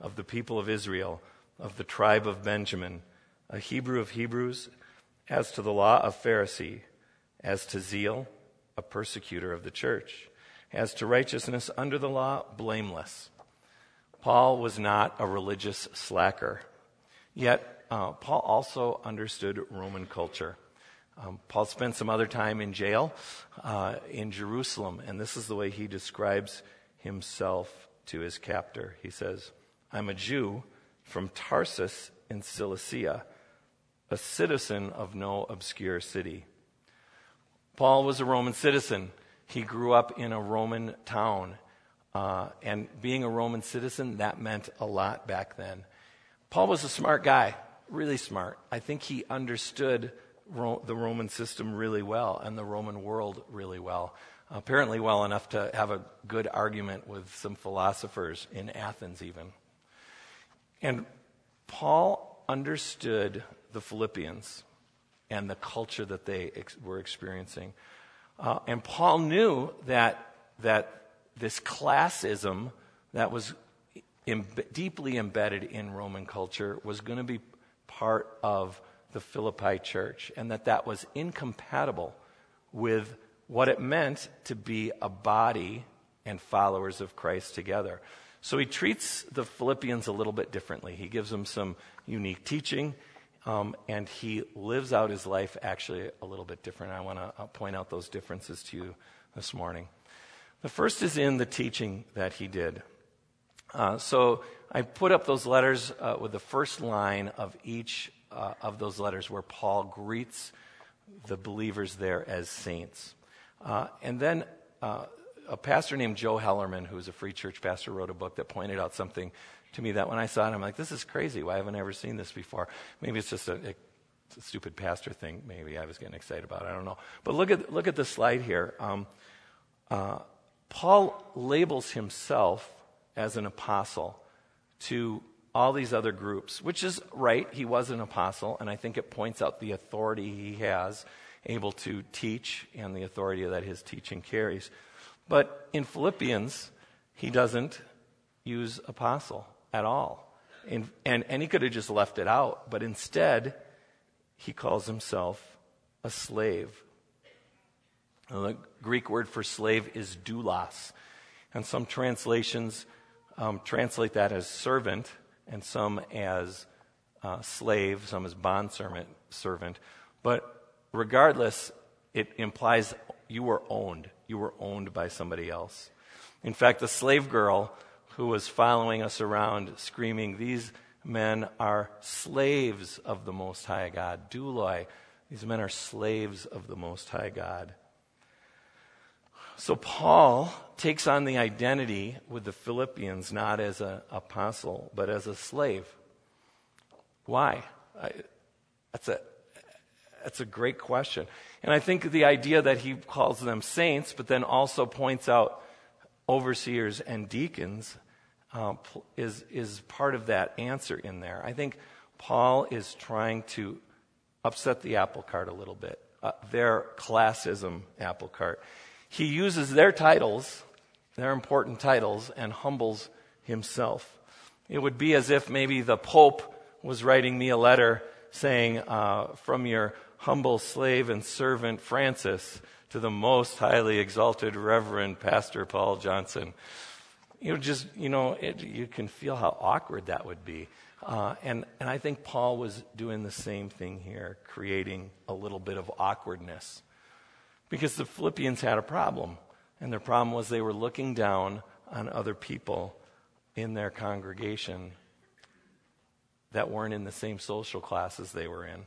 of 0.00 0.16
the 0.16 0.24
people 0.24 0.58
of 0.58 0.68
Israel, 0.68 1.20
of 1.58 1.76
the 1.76 1.84
tribe 1.84 2.26
of 2.26 2.44
Benjamin, 2.44 3.02
a 3.50 3.58
Hebrew 3.58 4.00
of 4.00 4.10
Hebrews, 4.10 4.68
as 5.28 5.50
to 5.52 5.62
the 5.62 5.72
law, 5.72 6.00
a 6.00 6.10
Pharisee, 6.10 6.80
as 7.42 7.66
to 7.66 7.80
zeal, 7.80 8.26
a 8.76 8.82
persecutor 8.82 9.52
of 9.52 9.64
the 9.64 9.70
church, 9.70 10.28
as 10.76 10.94
to 10.94 11.06
righteousness 11.06 11.70
under 11.76 11.98
the 11.98 12.08
law, 12.08 12.44
blameless. 12.56 13.30
Paul 14.20 14.58
was 14.58 14.78
not 14.78 15.16
a 15.18 15.26
religious 15.26 15.88
slacker. 15.94 16.60
Yet, 17.34 17.84
uh, 17.90 18.12
Paul 18.12 18.40
also 18.40 19.00
understood 19.04 19.60
Roman 19.70 20.06
culture. 20.06 20.56
Um, 21.18 21.40
Paul 21.48 21.64
spent 21.64 21.96
some 21.96 22.10
other 22.10 22.26
time 22.26 22.60
in 22.60 22.72
jail 22.72 23.14
uh, 23.64 23.96
in 24.10 24.30
Jerusalem, 24.30 25.02
and 25.06 25.18
this 25.18 25.36
is 25.36 25.46
the 25.46 25.54
way 25.54 25.70
he 25.70 25.86
describes 25.86 26.62
himself 26.98 27.88
to 28.06 28.20
his 28.20 28.38
captor. 28.38 28.96
He 29.02 29.10
says, 29.10 29.50
I'm 29.92 30.08
a 30.08 30.14
Jew 30.14 30.62
from 31.04 31.30
Tarsus 31.34 32.10
in 32.28 32.42
Cilicia, 32.42 33.24
a 34.10 34.16
citizen 34.16 34.90
of 34.90 35.14
no 35.14 35.46
obscure 35.48 36.00
city. 36.00 36.44
Paul 37.76 38.04
was 38.04 38.20
a 38.20 38.24
Roman 38.24 38.52
citizen. 38.52 39.12
He 39.46 39.62
grew 39.62 39.92
up 39.92 40.18
in 40.18 40.32
a 40.32 40.40
Roman 40.40 40.94
town. 41.04 41.56
Uh, 42.14 42.48
and 42.62 42.88
being 43.00 43.24
a 43.24 43.28
Roman 43.28 43.62
citizen, 43.62 44.18
that 44.18 44.40
meant 44.40 44.68
a 44.80 44.86
lot 44.86 45.26
back 45.26 45.56
then. 45.56 45.84
Paul 46.50 46.66
was 46.68 46.84
a 46.84 46.88
smart 46.88 47.22
guy, 47.22 47.54
really 47.90 48.16
smart. 48.16 48.58
I 48.72 48.78
think 48.78 49.02
he 49.02 49.24
understood 49.28 50.12
Ro- 50.48 50.82
the 50.86 50.96
Roman 50.96 51.28
system 51.28 51.74
really 51.74 52.02
well 52.02 52.40
and 52.42 52.56
the 52.56 52.64
Roman 52.64 53.02
world 53.02 53.42
really 53.50 53.78
well. 53.78 54.14
Apparently, 54.50 55.00
well 55.00 55.24
enough 55.24 55.48
to 55.50 55.70
have 55.74 55.90
a 55.90 56.04
good 56.26 56.48
argument 56.52 57.08
with 57.08 57.34
some 57.34 57.56
philosophers 57.56 58.46
in 58.52 58.70
Athens, 58.70 59.20
even. 59.20 59.52
And 60.80 61.04
Paul 61.66 62.44
understood 62.48 63.42
the 63.72 63.80
Philippians 63.80 64.62
and 65.30 65.50
the 65.50 65.56
culture 65.56 66.04
that 66.04 66.26
they 66.26 66.52
ex- 66.54 66.76
were 66.80 67.00
experiencing. 67.00 67.72
Uh, 68.38 68.58
and 68.66 68.82
Paul 68.82 69.18
knew 69.20 69.70
that, 69.86 70.34
that 70.60 71.02
this 71.36 71.60
classism 71.60 72.72
that 73.12 73.30
was 73.30 73.54
Im- 74.26 74.44
deeply 74.72 75.18
embedded 75.18 75.62
in 75.62 75.92
Roman 75.92 76.26
culture 76.26 76.80
was 76.82 77.00
going 77.00 77.18
to 77.18 77.24
be 77.24 77.38
part 77.86 78.26
of 78.42 78.80
the 79.12 79.20
Philippi 79.20 79.78
church, 79.78 80.32
and 80.36 80.50
that 80.50 80.64
that 80.64 80.84
was 80.84 81.06
incompatible 81.14 82.12
with 82.72 83.16
what 83.46 83.68
it 83.68 83.80
meant 83.80 84.28
to 84.44 84.56
be 84.56 84.90
a 85.00 85.08
body 85.08 85.84
and 86.24 86.40
followers 86.40 87.00
of 87.00 87.14
Christ 87.14 87.54
together. 87.54 88.00
So 88.40 88.58
he 88.58 88.66
treats 88.66 89.22
the 89.30 89.44
Philippians 89.44 90.08
a 90.08 90.12
little 90.12 90.32
bit 90.32 90.50
differently. 90.50 90.96
He 90.96 91.08
gives 91.08 91.30
them 91.30 91.44
some 91.46 91.76
unique 92.04 92.44
teaching, 92.44 92.94
um, 93.46 93.76
and 93.88 94.08
he 94.08 94.42
lives 94.54 94.92
out 94.92 95.10
his 95.10 95.24
life 95.26 95.56
actually 95.62 96.10
a 96.20 96.26
little 96.26 96.44
bit 96.44 96.62
different. 96.62 96.92
I 96.92 97.00
want 97.00 97.18
to 97.18 97.32
uh, 97.38 97.46
point 97.46 97.76
out 97.76 97.88
those 97.88 98.08
differences 98.08 98.62
to 98.64 98.76
you 98.76 98.94
this 99.34 99.54
morning. 99.54 99.88
The 100.62 100.68
first 100.68 101.02
is 101.02 101.16
in 101.16 101.36
the 101.36 101.46
teaching 101.46 102.04
that 102.14 102.34
he 102.34 102.48
did. 102.48 102.82
Uh, 103.72 103.98
so 103.98 104.42
I 104.72 104.82
put 104.82 105.12
up 105.12 105.26
those 105.26 105.46
letters 105.46 105.92
uh, 106.00 106.16
with 106.20 106.32
the 106.32 106.40
first 106.40 106.80
line 106.80 107.28
of 107.38 107.56
each 107.64 108.12
uh, 108.32 108.54
of 108.60 108.78
those 108.78 108.98
letters 108.98 109.30
where 109.30 109.42
Paul 109.42 109.84
greets 109.84 110.52
the 111.26 111.36
believers 111.36 111.94
there 111.94 112.28
as 112.28 112.48
saints. 112.48 113.14
Uh, 113.64 113.86
and 114.02 114.18
then 114.18 114.44
uh, 114.82 115.06
a 115.48 115.56
pastor 115.56 115.96
named 115.96 116.16
Joe 116.16 116.36
Hellerman, 116.38 116.86
who's 116.86 117.08
a 117.08 117.12
free 117.12 117.32
church 117.32 117.60
pastor, 117.60 117.92
wrote 117.92 118.10
a 118.10 118.14
book 118.14 118.36
that 118.36 118.48
pointed 118.48 118.78
out 118.78 118.94
something 118.94 119.30
to 119.74 119.82
me 119.82 119.92
that 119.92 120.08
when 120.08 120.18
I 120.18 120.26
saw 120.26 120.48
it, 120.48 120.54
I'm 120.54 120.60
like, 120.60 120.76
this 120.76 120.92
is 120.92 121.04
crazy. 121.04 121.42
Why 121.42 121.56
haven't 121.56 121.76
I 121.76 121.80
ever 121.80 121.92
seen 121.92 122.16
this 122.16 122.32
before? 122.32 122.68
Maybe 123.00 123.18
it's 123.18 123.30
just 123.30 123.48
a, 123.48 123.54
a, 123.54 123.74
a 124.36 124.40
stupid 124.40 124.76
pastor 124.76 125.12
thing. 125.12 125.42
Maybe 125.46 125.76
I 125.76 125.84
was 125.84 125.98
getting 125.98 126.14
excited 126.14 126.44
about 126.44 126.62
it. 126.62 126.68
I 126.68 126.72
don't 126.72 126.84
know. 126.84 126.98
But 127.24 127.34
look 127.34 127.50
at, 127.50 127.72
look 127.72 127.86
at 127.86 127.96
the 127.96 128.04
slide 128.04 128.42
here. 128.42 128.74
Um, 128.80 129.06
uh, 129.90 130.20
Paul 130.68 131.22
labels 131.34 131.90
himself 131.90 132.72
as 133.16 133.36
an 133.36 133.46
apostle 133.46 134.18
to 134.80 135.22
all 135.54 135.72
these 135.72 135.92
other 135.92 136.12
groups, 136.12 136.60
which 136.60 136.84
is 136.84 137.00
right. 137.12 137.48
He 137.52 137.64
was 137.64 137.90
an 137.90 138.00
apostle, 138.00 138.58
and 138.60 138.68
I 138.68 138.76
think 138.76 138.98
it 138.98 139.10
points 139.10 139.40
out 139.40 139.60
the 139.60 139.72
authority 139.72 140.34
he 140.34 140.62
has, 140.64 141.06
able 141.46 141.72
to 141.72 142.02
teach, 142.12 142.66
and 142.74 142.94
the 142.94 143.04
authority 143.04 143.44
that 143.44 143.62
his 143.62 143.82
teaching 143.82 144.20
carries. 144.20 144.70
But 145.28 145.68
in 145.72 145.84
Philippians, 145.84 146.70
he 147.14 147.30
doesn't 147.30 147.80
use 148.44 148.80
apostle 148.86 149.46
at 149.76 149.84
all. 149.84 150.38
And, 150.68 150.88
and, 151.04 151.24
and 151.28 151.42
he 151.42 151.48
could 151.48 151.62
have 151.62 151.72
just 151.72 151.90
left 151.90 152.18
it 152.18 152.26
out, 152.26 152.70
but 152.70 152.82
instead, 152.82 153.54
he 154.36 154.52
calls 154.52 154.86
himself 154.86 155.56
a 156.02 156.10
slave. 156.10 156.70
the 158.28 158.56
Greek 158.82 159.08
word 159.08 159.28
for 159.28 159.42
slave 159.42 159.90
is 159.94 160.16
doulos. 160.24 160.92
And 161.54 161.64
some 161.64 161.86
translations 161.86 162.86
um, 163.38 163.60
translate 163.64 164.14
that 164.14 164.32
as 164.32 164.48
servant 164.48 165.10
and 165.46 165.62
some 165.62 166.00
as 166.12 166.66
uh, 167.22 167.40
slave, 167.42 168.06
some 168.06 168.26
as 168.26 168.34
bond 168.34 168.72
servant, 168.72 169.08
servant. 169.30 169.78
But 170.22 170.72
regardless, 170.92 171.70
it 172.14 172.28
implies 172.36 172.94
you 173.28 173.42
were 173.42 173.62
owned. 173.68 174.10
You 174.26 174.38
were 174.38 174.54
owned 174.58 174.92
by 174.92 175.08
somebody 175.08 175.50
else. 175.50 175.90
In 176.42 176.54
fact, 176.54 176.80
the 176.80 176.88
slave 176.88 177.28
girl 177.28 177.72
who 178.16 178.26
was 178.26 178.48
following 178.48 179.02
us 179.02 179.20
around 179.20 179.70
screaming, 179.76 180.38
These 180.38 180.72
men 181.04 181.48
are 181.60 181.90
slaves 182.00 182.98
of 182.98 183.24
the 183.24 183.32
Most 183.32 183.66
High 183.66 183.90
God. 183.90 184.30
Douloi. 184.30 184.86
These 185.30 185.44
men 185.44 185.60
are 185.60 185.68
slaves 185.68 186.46
of 186.46 186.66
the 186.66 186.76
Most 186.76 187.10
High 187.10 187.28
God. 187.28 187.74
So 189.56 189.76
Paul 189.76 190.52
takes 190.76 191.06
on 191.06 191.24
the 191.24 191.38
identity 191.38 192.16
with 192.28 192.44
the 192.44 192.52
Philippians 192.52 193.32
not 193.32 193.60
as 193.60 193.80
an 193.80 194.00
apostle, 194.10 194.90
but 194.94 195.08
as 195.08 195.26
a 195.26 195.34
slave. 195.34 195.86
Why? 197.24 197.64
I, 198.00 198.12
that's 198.92 199.08
a 199.08 199.20
that's 200.22 200.40
a 200.40 200.44
great 200.44 200.78
question. 200.78 201.26
And 201.62 201.72
I 201.72 201.78
think 201.78 202.10
the 202.10 202.24
idea 202.24 202.60
that 202.60 202.78
he 202.78 202.94
calls 202.94 203.40
them 203.40 203.62
saints, 203.62 204.12
but 204.12 204.26
then 204.26 204.42
also 204.42 204.84
points 204.84 205.28
out 205.28 205.62
overseers 206.28 207.00
and 207.00 207.28
deacons, 207.28 207.96
uh, 208.56 208.74
is, 209.18 209.44
is 209.50 209.80
part 209.86 210.14
of 210.14 210.26
that 210.26 210.54
answer 210.56 210.96
in 210.96 211.20
there. 211.20 211.42
I 211.44 211.52
think 211.52 211.76
Paul 212.16 212.66
is 212.70 212.94
trying 212.94 213.42
to 213.48 213.78
upset 214.44 214.80
the 214.80 214.96
apple 214.96 215.22
cart 215.22 215.48
a 215.48 215.52
little 215.52 215.74
bit, 215.74 216.00
uh, 216.22 216.32
their 216.50 216.86
classism 216.96 217.82
apple 218.00 218.28
cart. 218.28 218.62
He 219.10 219.26
uses 219.26 219.72
their 219.72 219.92
titles, 219.92 220.62
their 221.16 221.32
important 221.32 221.80
titles, 221.80 222.30
and 222.34 222.50
humbles 222.50 223.10
himself. 223.42 224.10
It 224.70 224.78
would 224.78 224.96
be 224.96 225.14
as 225.14 225.28
if 225.28 225.50
maybe 225.50 225.82
the 225.82 225.98
Pope 225.98 226.42
was 226.82 227.04
writing 227.04 227.36
me 227.36 227.50
a 227.50 227.56
letter 227.58 228.02
saying, 228.30 228.78
uh, 228.78 229.34
From 229.34 229.66
your 229.66 229.94
humble 230.16 230.58
slave 230.58 231.10
and 231.10 231.22
servant 231.22 231.80
Francis 231.80 232.62
to 232.90 233.00
the 233.00 233.10
most 233.10 233.58
highly 233.58 233.98
exalted 233.98 234.56
Reverend 234.56 235.20
Pastor 235.20 235.66
Paul 235.66 235.96
Johnson. 235.96 236.54
You 237.40 237.58
just, 237.58 237.86
you 237.96 238.08
know, 238.08 238.32
it, 238.32 238.62
you 238.62 238.86
can 238.86 239.08
feel 239.08 239.36
how 239.36 239.56
awkward 239.60 240.06
that 240.06 240.24
would 240.24 240.44
be. 240.44 240.68
Uh, 241.02 241.34
and, 241.42 241.64
and 241.78 241.88
I 241.88 241.98
think 241.98 242.24
Paul 242.24 242.56
was 242.56 242.82
doing 242.96 243.22
the 243.22 243.30
same 243.30 243.68
thing 243.68 244.00
here, 244.00 244.38
creating 244.44 245.10
a 245.28 245.34
little 245.34 245.60
bit 245.60 245.76
of 245.76 245.90
awkwardness. 245.98 246.82
Because 247.68 247.96
the 247.96 248.04
Philippians 248.04 248.60
had 248.60 248.78
a 248.78 248.82
problem. 248.82 249.38
And 249.80 249.92
their 249.92 250.00
problem 250.00 250.32
was 250.34 250.48
they 250.48 250.62
were 250.62 250.72
looking 250.72 251.14
down 251.14 251.62
on 251.90 252.08
other 252.08 252.34
people 252.34 252.96
in 253.54 253.74
their 253.74 253.90
congregation 253.90 254.92
that 256.52 256.70
weren't 256.70 256.94
in 256.94 257.04
the 257.04 257.12
same 257.12 257.38
social 257.38 257.80
classes 257.80 258.32
they 258.32 258.48
were 258.48 258.66
in. 258.66 258.86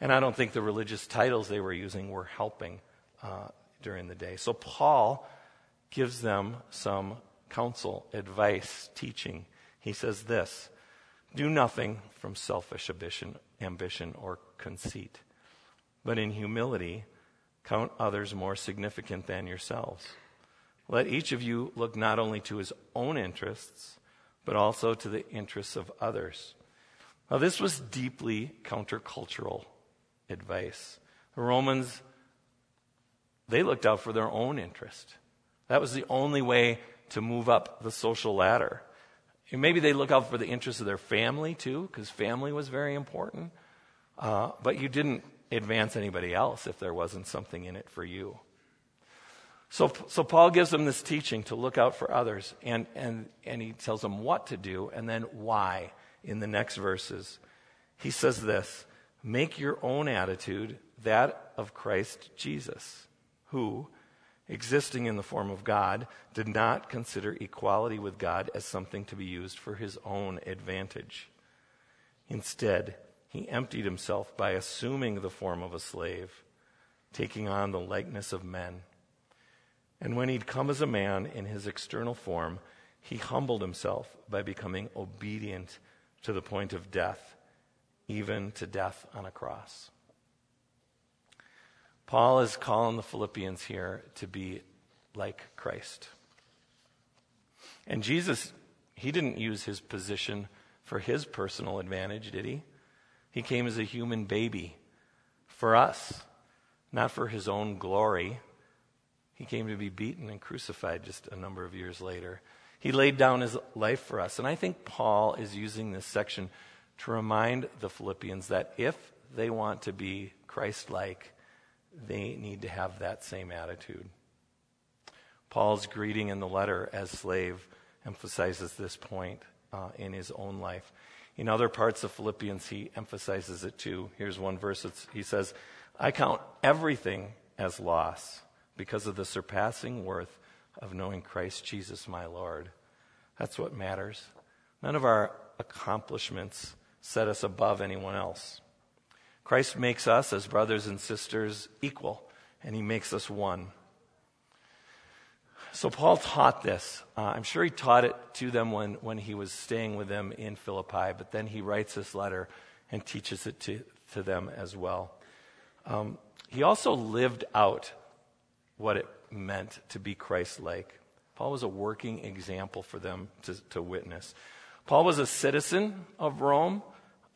And 0.00 0.12
I 0.12 0.20
don't 0.20 0.36
think 0.36 0.52
the 0.52 0.62
religious 0.62 1.06
titles 1.06 1.48
they 1.48 1.60
were 1.60 1.72
using 1.72 2.10
were 2.10 2.24
helping 2.24 2.80
uh, 3.22 3.48
during 3.82 4.06
the 4.06 4.14
day. 4.14 4.36
So 4.36 4.52
Paul 4.52 5.28
gives 5.90 6.20
them 6.20 6.56
some 6.70 7.16
counsel, 7.48 8.06
advice, 8.12 8.90
teaching. 8.94 9.46
He 9.80 9.92
says 9.92 10.24
this 10.24 10.70
Do 11.34 11.48
nothing 11.48 12.00
from 12.18 12.34
selfish 12.34 12.90
ambition, 13.60 14.14
or 14.20 14.38
conceit, 14.56 15.20
but 16.04 16.18
in 16.18 16.30
humility 16.30 17.04
count 17.64 17.92
others 17.98 18.34
more 18.34 18.56
significant 18.56 19.26
than 19.26 19.46
yourselves. 19.46 20.06
Let 20.88 21.06
each 21.06 21.32
of 21.32 21.42
you 21.42 21.70
look 21.76 21.96
not 21.96 22.18
only 22.18 22.40
to 22.40 22.56
his 22.56 22.72
own 22.94 23.18
interests, 23.18 23.98
but 24.46 24.56
also 24.56 24.94
to 24.94 25.08
the 25.10 25.28
interests 25.28 25.76
of 25.76 25.92
others. 26.00 26.54
Now, 27.30 27.36
this 27.36 27.60
was 27.60 27.78
deeply 27.78 28.52
countercultural 28.64 29.64
advice. 30.30 30.98
The 31.34 31.42
Romans, 31.42 32.00
they 33.48 33.62
looked 33.62 33.84
out 33.84 34.00
for 34.00 34.14
their 34.14 34.30
own 34.30 34.58
interest. 34.58 35.16
That 35.68 35.82
was 35.82 35.92
the 35.92 36.06
only 36.08 36.40
way 36.40 36.78
to 37.10 37.20
move 37.20 37.48
up 37.48 37.82
the 37.82 37.90
social 37.90 38.34
ladder. 38.34 38.82
And 39.50 39.60
maybe 39.60 39.80
they 39.80 39.92
look 39.92 40.10
out 40.10 40.30
for 40.30 40.38
the 40.38 40.46
interests 40.46 40.80
of 40.80 40.86
their 40.86 40.98
family 40.98 41.54
too, 41.54 41.88
because 41.90 42.10
family 42.10 42.52
was 42.52 42.68
very 42.68 42.94
important. 42.94 43.52
Uh, 44.18 44.50
but 44.62 44.80
you 44.80 44.88
didn't 44.88 45.24
advance 45.50 45.96
anybody 45.96 46.34
else 46.34 46.66
if 46.66 46.78
there 46.78 46.92
wasn't 46.92 47.26
something 47.26 47.64
in 47.64 47.76
it 47.76 47.88
for 47.88 48.04
you. 48.04 48.38
So, 49.70 49.92
so 50.08 50.24
Paul 50.24 50.50
gives 50.50 50.70
them 50.70 50.86
this 50.86 51.02
teaching 51.02 51.42
to 51.44 51.54
look 51.54 51.76
out 51.76 51.94
for 51.94 52.10
others, 52.10 52.54
and, 52.62 52.86
and, 52.94 53.28
and 53.44 53.60
he 53.60 53.72
tells 53.72 54.00
them 54.00 54.20
what 54.20 54.46
to 54.48 54.56
do 54.56 54.90
and 54.94 55.08
then 55.08 55.22
why 55.32 55.92
in 56.24 56.40
the 56.40 56.46
next 56.46 56.76
verses. 56.76 57.38
He 57.98 58.10
says 58.10 58.42
this 58.42 58.86
Make 59.22 59.58
your 59.58 59.78
own 59.82 60.08
attitude 60.08 60.78
that 61.02 61.52
of 61.56 61.74
Christ 61.74 62.30
Jesus, 62.36 63.06
who, 63.46 63.88
existing 64.48 65.06
in 65.06 65.16
the 65.16 65.22
form 65.22 65.50
of 65.50 65.64
God, 65.64 66.06
did 66.34 66.48
not 66.48 66.88
consider 66.88 67.36
equality 67.40 67.98
with 67.98 68.18
God 68.18 68.50
as 68.54 68.64
something 68.64 69.04
to 69.06 69.16
be 69.16 69.24
used 69.24 69.58
for 69.58 69.74
his 69.74 69.98
own 70.04 70.40
advantage. 70.46 71.28
Instead, 72.28 72.96
he 73.28 73.48
emptied 73.48 73.84
himself 73.84 74.36
by 74.36 74.50
assuming 74.52 75.20
the 75.20 75.30
form 75.30 75.62
of 75.62 75.74
a 75.74 75.80
slave, 75.80 76.42
taking 77.12 77.48
on 77.48 77.70
the 77.70 77.80
likeness 77.80 78.32
of 78.32 78.44
men. 78.44 78.82
And 80.00 80.16
when 80.16 80.28
he'd 80.28 80.46
come 80.46 80.70
as 80.70 80.80
a 80.80 80.86
man 80.86 81.26
in 81.26 81.44
his 81.44 81.66
external 81.66 82.14
form, 82.14 82.60
he 83.00 83.16
humbled 83.16 83.62
himself 83.62 84.16
by 84.28 84.42
becoming 84.42 84.88
obedient 84.96 85.78
to 86.22 86.32
the 86.32 86.42
point 86.42 86.72
of 86.72 86.90
death 86.90 87.36
even 88.08 88.50
to 88.52 88.66
death 88.66 89.06
on 89.14 89.26
a 89.26 89.30
cross. 89.30 89.90
Paul 92.08 92.40
is 92.40 92.56
calling 92.56 92.96
the 92.96 93.02
Philippians 93.02 93.64
here 93.64 94.02
to 94.14 94.26
be 94.26 94.62
like 95.14 95.42
Christ. 95.56 96.08
And 97.86 98.02
Jesus, 98.02 98.50
he 98.94 99.12
didn't 99.12 99.36
use 99.36 99.64
his 99.64 99.78
position 99.78 100.48
for 100.84 101.00
his 101.00 101.26
personal 101.26 101.80
advantage, 101.80 102.30
did 102.30 102.46
he? 102.46 102.62
He 103.30 103.42
came 103.42 103.66
as 103.66 103.78
a 103.78 103.84
human 103.84 104.24
baby 104.24 104.76
for 105.48 105.76
us, 105.76 106.24
not 106.92 107.10
for 107.10 107.28
his 107.28 107.46
own 107.46 107.76
glory. 107.76 108.40
He 109.34 109.44
came 109.44 109.68
to 109.68 109.76
be 109.76 109.90
beaten 109.90 110.30
and 110.30 110.40
crucified 110.40 111.02
just 111.02 111.28
a 111.28 111.36
number 111.36 111.62
of 111.62 111.74
years 111.74 112.00
later. 112.00 112.40
He 112.80 112.90
laid 112.90 113.18
down 113.18 113.42
his 113.42 113.54
life 113.74 114.00
for 114.00 114.18
us. 114.18 114.38
And 114.38 114.48
I 114.48 114.54
think 114.54 114.86
Paul 114.86 115.34
is 115.34 115.54
using 115.54 115.92
this 115.92 116.06
section 116.06 116.48
to 117.00 117.10
remind 117.10 117.68
the 117.80 117.90
Philippians 117.90 118.48
that 118.48 118.72
if 118.78 118.96
they 119.36 119.50
want 119.50 119.82
to 119.82 119.92
be 119.92 120.32
Christ 120.46 120.90
like, 120.90 121.34
they 122.06 122.36
need 122.36 122.62
to 122.62 122.68
have 122.68 122.98
that 122.98 123.24
same 123.24 123.50
attitude. 123.50 124.08
Paul's 125.50 125.86
greeting 125.86 126.28
in 126.28 126.40
the 126.40 126.48
letter 126.48 126.90
as 126.92 127.10
slave 127.10 127.66
emphasizes 128.06 128.74
this 128.74 128.96
point 128.96 129.42
uh, 129.72 129.88
in 129.96 130.12
his 130.12 130.30
own 130.30 130.60
life. 130.60 130.92
In 131.36 131.48
other 131.48 131.68
parts 131.68 132.04
of 132.04 132.10
Philippians, 132.12 132.68
he 132.68 132.90
emphasizes 132.96 133.64
it 133.64 133.78
too. 133.78 134.10
Here's 134.18 134.38
one 134.38 134.58
verse. 134.58 134.84
he 135.12 135.22
says, 135.22 135.54
I 135.98 136.10
count 136.10 136.40
everything 136.62 137.32
as 137.56 137.80
loss 137.80 138.40
because 138.76 139.06
of 139.06 139.16
the 139.16 139.24
surpassing 139.24 140.04
worth 140.04 140.38
of 140.80 140.94
knowing 140.94 141.22
Christ 141.22 141.64
Jesus 141.64 142.08
my 142.08 142.26
Lord. 142.26 142.70
That's 143.38 143.58
what 143.58 143.76
matters. 143.76 144.22
None 144.82 144.96
of 144.96 145.04
our 145.04 145.32
accomplishments 145.58 146.74
set 147.00 147.28
us 147.28 147.42
above 147.42 147.80
anyone 147.80 148.14
else. 148.14 148.60
Christ 149.48 149.78
makes 149.78 150.06
us, 150.06 150.34
as 150.34 150.46
brothers 150.46 150.86
and 150.86 151.00
sisters, 151.00 151.70
equal, 151.80 152.22
and 152.62 152.74
he 152.74 152.82
makes 152.82 153.14
us 153.14 153.30
one. 153.30 153.68
So 155.72 155.88
Paul 155.88 156.18
taught 156.18 156.62
this. 156.62 157.02
Uh, 157.16 157.32
I'm 157.34 157.44
sure 157.44 157.64
he 157.64 157.70
taught 157.70 158.04
it 158.04 158.14
to 158.34 158.50
them 158.50 158.72
when, 158.72 158.96
when 158.96 159.16
he 159.16 159.32
was 159.32 159.50
staying 159.50 159.96
with 159.96 160.06
them 160.06 160.32
in 160.32 160.54
Philippi, 160.54 161.14
but 161.16 161.32
then 161.32 161.46
he 161.46 161.62
writes 161.62 161.94
this 161.94 162.14
letter 162.14 162.46
and 162.92 163.06
teaches 163.06 163.46
it 163.46 163.58
to, 163.60 163.82
to 164.12 164.22
them 164.22 164.50
as 164.54 164.76
well. 164.76 165.14
Um, 165.86 166.18
he 166.48 166.62
also 166.62 166.92
lived 166.92 167.44
out 167.54 167.90
what 168.76 168.98
it 168.98 169.06
meant 169.30 169.78
to 169.88 169.98
be 169.98 170.14
Christ 170.14 170.60
like. 170.60 171.00
Paul 171.36 171.52
was 171.52 171.62
a 171.62 171.68
working 171.68 172.22
example 172.22 172.82
for 172.82 172.98
them 172.98 173.28
to, 173.44 173.54
to 173.70 173.80
witness. 173.80 174.34
Paul 174.84 175.04
was 175.04 175.18
a 175.18 175.26
citizen 175.26 176.04
of 176.18 176.42
Rome, 176.42 176.82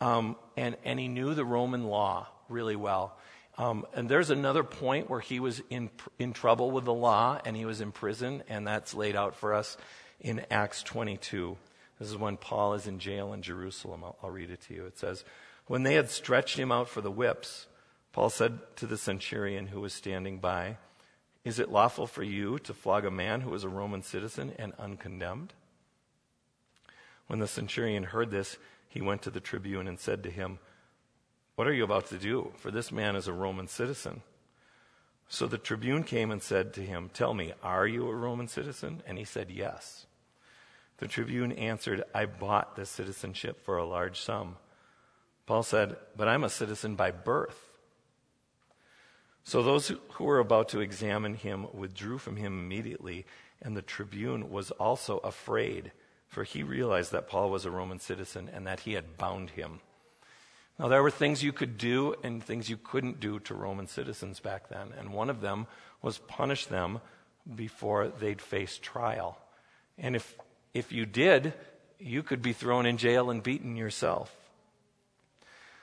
um, 0.02 0.34
and, 0.56 0.76
and 0.84 0.98
he 0.98 1.06
knew 1.06 1.32
the 1.32 1.44
Roman 1.44 1.84
law 1.84 2.26
really 2.48 2.74
well. 2.74 3.16
Um, 3.56 3.86
and 3.94 4.08
there's 4.08 4.30
another 4.30 4.64
point 4.64 5.08
where 5.08 5.20
he 5.20 5.38
was 5.38 5.62
in, 5.70 5.90
in 6.18 6.32
trouble 6.32 6.72
with 6.72 6.84
the 6.84 6.92
law 6.92 7.40
and 7.44 7.56
he 7.56 7.64
was 7.64 7.80
in 7.80 7.92
prison, 7.92 8.42
and 8.48 8.66
that's 8.66 8.94
laid 8.94 9.14
out 9.14 9.36
for 9.36 9.54
us 9.54 9.76
in 10.20 10.44
Acts 10.50 10.82
22. 10.82 11.56
This 12.00 12.10
is 12.10 12.16
when 12.16 12.36
Paul 12.36 12.74
is 12.74 12.88
in 12.88 12.98
jail 12.98 13.32
in 13.32 13.42
Jerusalem. 13.42 14.02
I'll, 14.02 14.16
I'll 14.24 14.30
read 14.30 14.50
it 14.50 14.62
to 14.62 14.74
you. 14.74 14.86
It 14.86 14.98
says, 14.98 15.24
When 15.68 15.84
they 15.84 15.94
had 15.94 16.10
stretched 16.10 16.58
him 16.58 16.72
out 16.72 16.88
for 16.88 17.00
the 17.00 17.10
whips, 17.10 17.68
Paul 18.12 18.28
said 18.28 18.58
to 18.76 18.86
the 18.86 18.98
centurion 18.98 19.68
who 19.68 19.80
was 19.80 19.92
standing 19.92 20.38
by, 20.38 20.78
Is 21.44 21.60
it 21.60 21.70
lawful 21.70 22.08
for 22.08 22.24
you 22.24 22.58
to 22.60 22.74
flog 22.74 23.04
a 23.04 23.10
man 23.10 23.42
who 23.42 23.54
is 23.54 23.62
a 23.62 23.68
Roman 23.68 24.02
citizen 24.02 24.52
and 24.58 24.72
uncondemned? 24.80 25.52
When 27.28 27.38
the 27.38 27.46
centurion 27.46 28.02
heard 28.02 28.32
this, 28.32 28.56
he 28.92 29.00
went 29.00 29.22
to 29.22 29.30
the 29.30 29.40
tribune 29.40 29.88
and 29.88 29.98
said 29.98 30.22
to 30.22 30.30
him, 30.30 30.58
What 31.54 31.66
are 31.66 31.72
you 31.72 31.82
about 31.82 32.08
to 32.08 32.18
do? 32.18 32.52
For 32.58 32.70
this 32.70 32.92
man 32.92 33.16
is 33.16 33.26
a 33.26 33.32
Roman 33.32 33.66
citizen. 33.66 34.20
So 35.28 35.46
the 35.46 35.56
tribune 35.56 36.04
came 36.04 36.30
and 36.30 36.42
said 36.42 36.74
to 36.74 36.82
him, 36.82 37.08
Tell 37.14 37.32
me, 37.32 37.54
are 37.62 37.86
you 37.86 38.06
a 38.06 38.14
Roman 38.14 38.48
citizen? 38.48 39.02
And 39.06 39.16
he 39.16 39.24
said, 39.24 39.50
Yes. 39.50 40.04
The 40.98 41.08
tribune 41.08 41.52
answered, 41.52 42.04
I 42.14 42.26
bought 42.26 42.76
this 42.76 42.90
citizenship 42.90 43.64
for 43.64 43.78
a 43.78 43.86
large 43.86 44.20
sum. 44.20 44.56
Paul 45.46 45.62
said, 45.62 45.96
But 46.14 46.28
I'm 46.28 46.44
a 46.44 46.50
citizen 46.50 46.94
by 46.94 47.12
birth. 47.12 47.78
So 49.42 49.62
those 49.62 49.90
who 50.10 50.24
were 50.24 50.38
about 50.38 50.68
to 50.68 50.80
examine 50.80 51.34
him 51.34 51.66
withdrew 51.72 52.18
from 52.18 52.36
him 52.36 52.60
immediately, 52.60 53.24
and 53.62 53.74
the 53.74 53.80
tribune 53.80 54.50
was 54.50 54.70
also 54.72 55.16
afraid, 55.18 55.92
for 56.32 56.44
he 56.44 56.62
realized 56.62 57.12
that 57.12 57.28
Paul 57.28 57.50
was 57.50 57.66
a 57.66 57.70
Roman 57.70 58.00
citizen 58.00 58.48
and 58.50 58.66
that 58.66 58.80
he 58.80 58.94
had 58.94 59.18
bound 59.18 59.50
him. 59.50 59.80
Now, 60.78 60.88
there 60.88 61.02
were 61.02 61.10
things 61.10 61.42
you 61.42 61.52
could 61.52 61.76
do 61.76 62.14
and 62.24 62.42
things 62.42 62.70
you 62.70 62.78
couldn't 62.78 63.20
do 63.20 63.38
to 63.40 63.54
Roman 63.54 63.86
citizens 63.86 64.40
back 64.40 64.70
then, 64.70 64.94
and 64.98 65.12
one 65.12 65.28
of 65.28 65.42
them 65.42 65.66
was 66.00 66.16
punish 66.16 66.64
them 66.64 67.00
before 67.54 68.08
they'd 68.08 68.40
face 68.40 68.78
trial. 68.78 69.38
And 69.98 70.16
if, 70.16 70.34
if 70.72 70.90
you 70.90 71.04
did, 71.04 71.52
you 71.98 72.22
could 72.22 72.40
be 72.40 72.54
thrown 72.54 72.86
in 72.86 72.96
jail 72.96 73.28
and 73.28 73.42
beaten 73.42 73.76
yourself. 73.76 74.34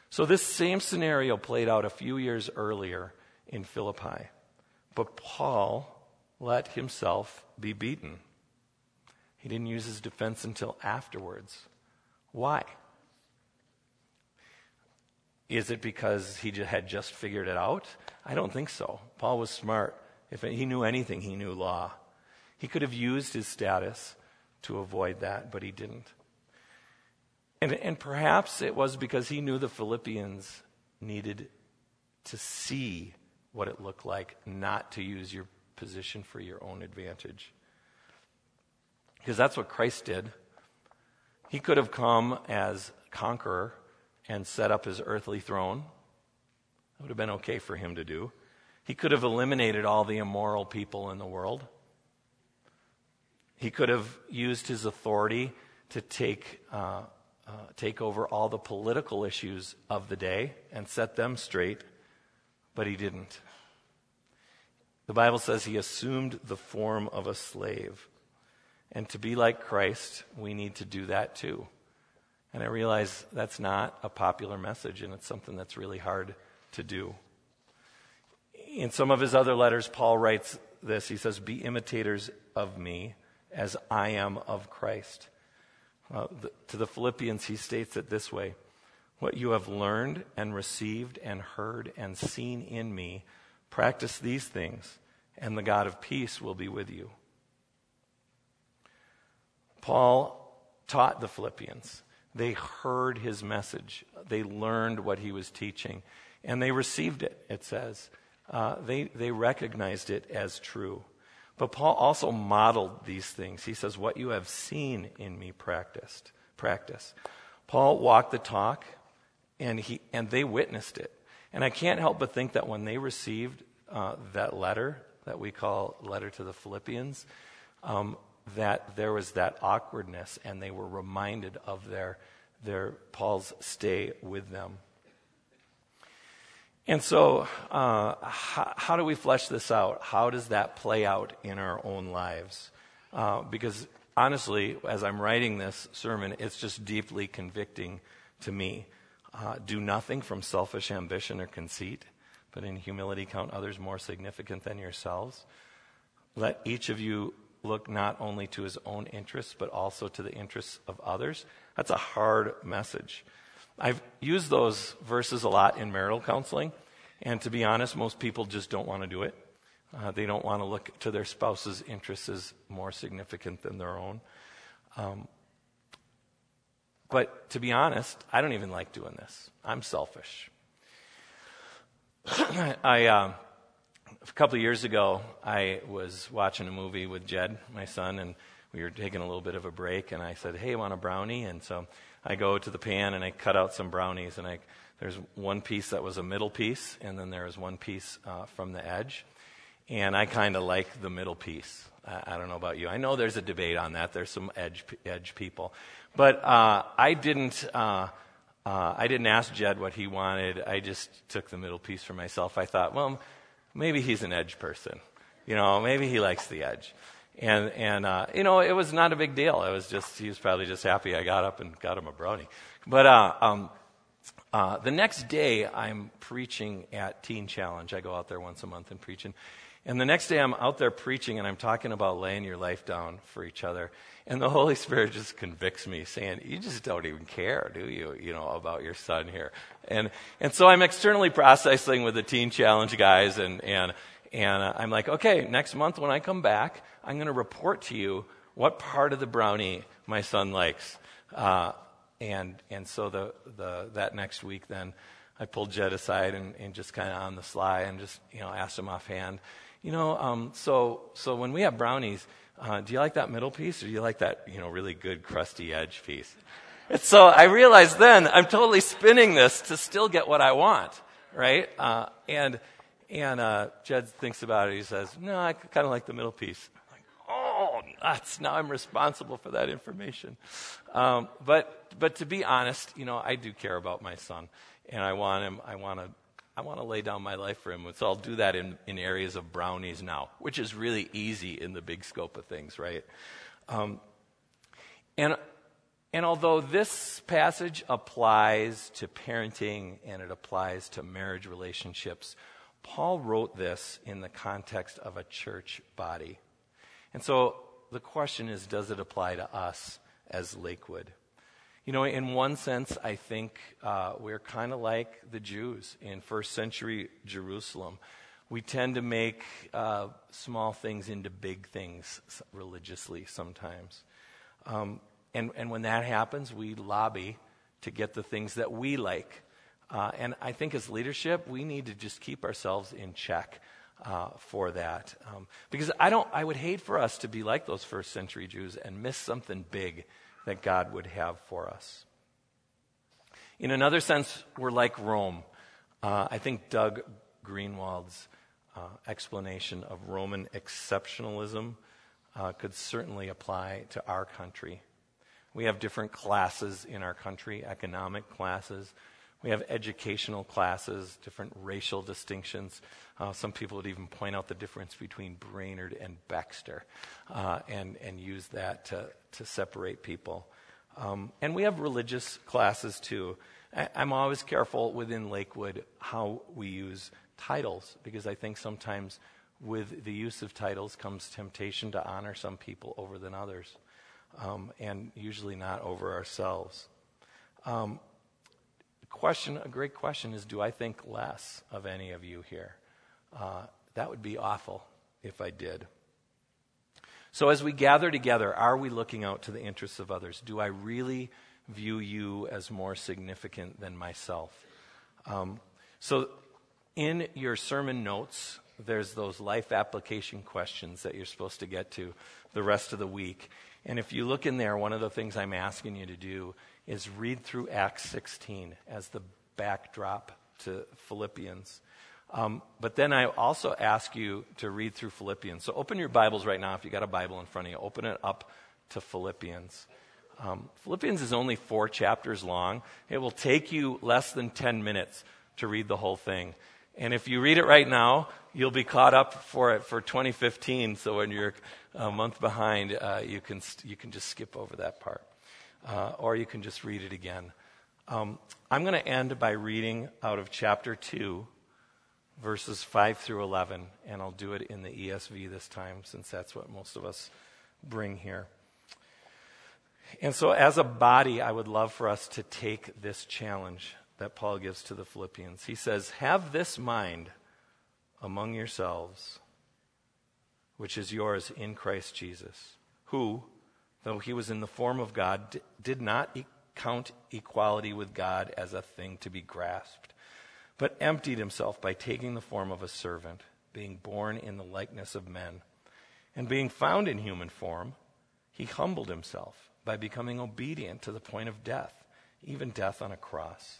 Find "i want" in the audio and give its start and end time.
270.42-271.00, 285.04-285.44, 285.66-286.00, 286.60-286.80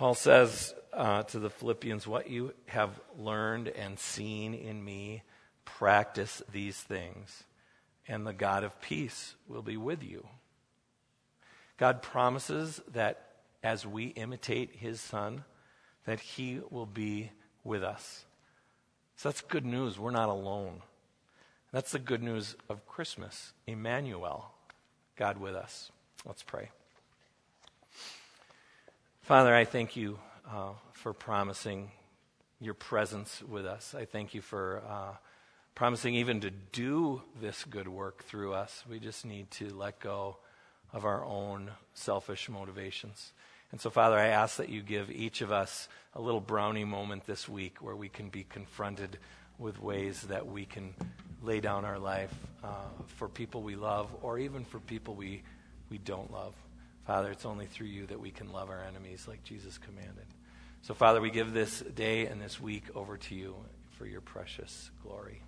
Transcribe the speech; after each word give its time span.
Paul 0.00 0.14
says 0.14 0.74
uh, 0.94 1.24
to 1.24 1.38
the 1.38 1.50
Philippians, 1.50 2.06
What 2.06 2.30
you 2.30 2.54
have 2.68 2.98
learned 3.18 3.68
and 3.68 3.98
seen 3.98 4.54
in 4.54 4.82
me, 4.82 5.22
practice 5.66 6.40
these 6.50 6.78
things, 6.78 7.44
and 8.08 8.26
the 8.26 8.32
God 8.32 8.64
of 8.64 8.80
peace 8.80 9.34
will 9.46 9.60
be 9.60 9.76
with 9.76 10.02
you. 10.02 10.26
God 11.76 12.00
promises 12.00 12.80
that 12.94 13.26
as 13.62 13.86
we 13.86 14.06
imitate 14.06 14.76
his 14.76 15.02
son, 15.02 15.44
that 16.06 16.20
he 16.20 16.60
will 16.70 16.86
be 16.86 17.30
with 17.62 17.84
us. 17.84 18.24
So 19.16 19.28
that's 19.28 19.42
good 19.42 19.66
news. 19.66 19.98
We're 19.98 20.12
not 20.12 20.30
alone. 20.30 20.80
That's 21.72 21.92
the 21.92 21.98
good 21.98 22.22
news 22.22 22.56
of 22.70 22.86
Christmas. 22.86 23.52
Emmanuel, 23.66 24.50
God 25.16 25.36
with 25.36 25.54
us. 25.54 25.92
Let's 26.24 26.42
pray. 26.42 26.70
Father, 29.22 29.54
I 29.54 29.64
thank 29.64 29.96
you 29.96 30.18
uh, 30.50 30.70
for 30.92 31.12
promising 31.12 31.92
your 32.60 32.74
presence 32.74 33.42
with 33.42 33.64
us. 33.64 33.94
I 33.94 34.04
thank 34.04 34.34
you 34.34 34.40
for 34.40 34.82
uh, 34.88 35.12
promising 35.76 36.16
even 36.16 36.40
to 36.40 36.50
do 36.50 37.22
this 37.40 37.64
good 37.64 37.86
work 37.86 38.24
through 38.24 38.54
us. 38.54 38.82
We 38.90 38.98
just 38.98 39.24
need 39.24 39.50
to 39.52 39.72
let 39.72 40.00
go 40.00 40.38
of 40.92 41.04
our 41.04 41.24
own 41.24 41.70
selfish 41.94 42.48
motivations. 42.48 43.32
And 43.70 43.80
so, 43.80 43.88
Father, 43.88 44.18
I 44.18 44.28
ask 44.28 44.56
that 44.56 44.68
you 44.68 44.82
give 44.82 45.10
each 45.10 45.42
of 45.42 45.52
us 45.52 45.88
a 46.14 46.20
little 46.20 46.40
brownie 46.40 46.84
moment 46.84 47.24
this 47.26 47.48
week 47.48 47.78
where 47.80 47.94
we 47.94 48.08
can 48.08 48.30
be 48.30 48.44
confronted 48.48 49.18
with 49.58 49.80
ways 49.80 50.22
that 50.22 50.46
we 50.48 50.64
can 50.64 50.92
lay 51.42 51.60
down 51.60 51.84
our 51.84 51.98
life 51.98 52.34
uh, 52.64 52.68
for 53.06 53.28
people 53.28 53.62
we 53.62 53.76
love 53.76 54.10
or 54.22 54.38
even 54.40 54.64
for 54.64 54.80
people 54.80 55.14
we, 55.14 55.42
we 55.88 55.98
don't 55.98 56.32
love. 56.32 56.54
Father, 57.10 57.32
it's 57.32 57.44
only 57.44 57.66
through 57.66 57.88
you 57.88 58.06
that 58.06 58.20
we 58.20 58.30
can 58.30 58.52
love 58.52 58.70
our 58.70 58.84
enemies 58.84 59.26
like 59.26 59.42
Jesus 59.42 59.78
commanded. 59.78 60.26
So, 60.82 60.94
Father, 60.94 61.20
we 61.20 61.32
give 61.32 61.52
this 61.52 61.80
day 61.80 62.26
and 62.26 62.40
this 62.40 62.60
week 62.60 62.84
over 62.94 63.16
to 63.16 63.34
you 63.34 63.56
for 63.98 64.06
your 64.06 64.20
precious 64.20 64.92
glory. 65.02 65.42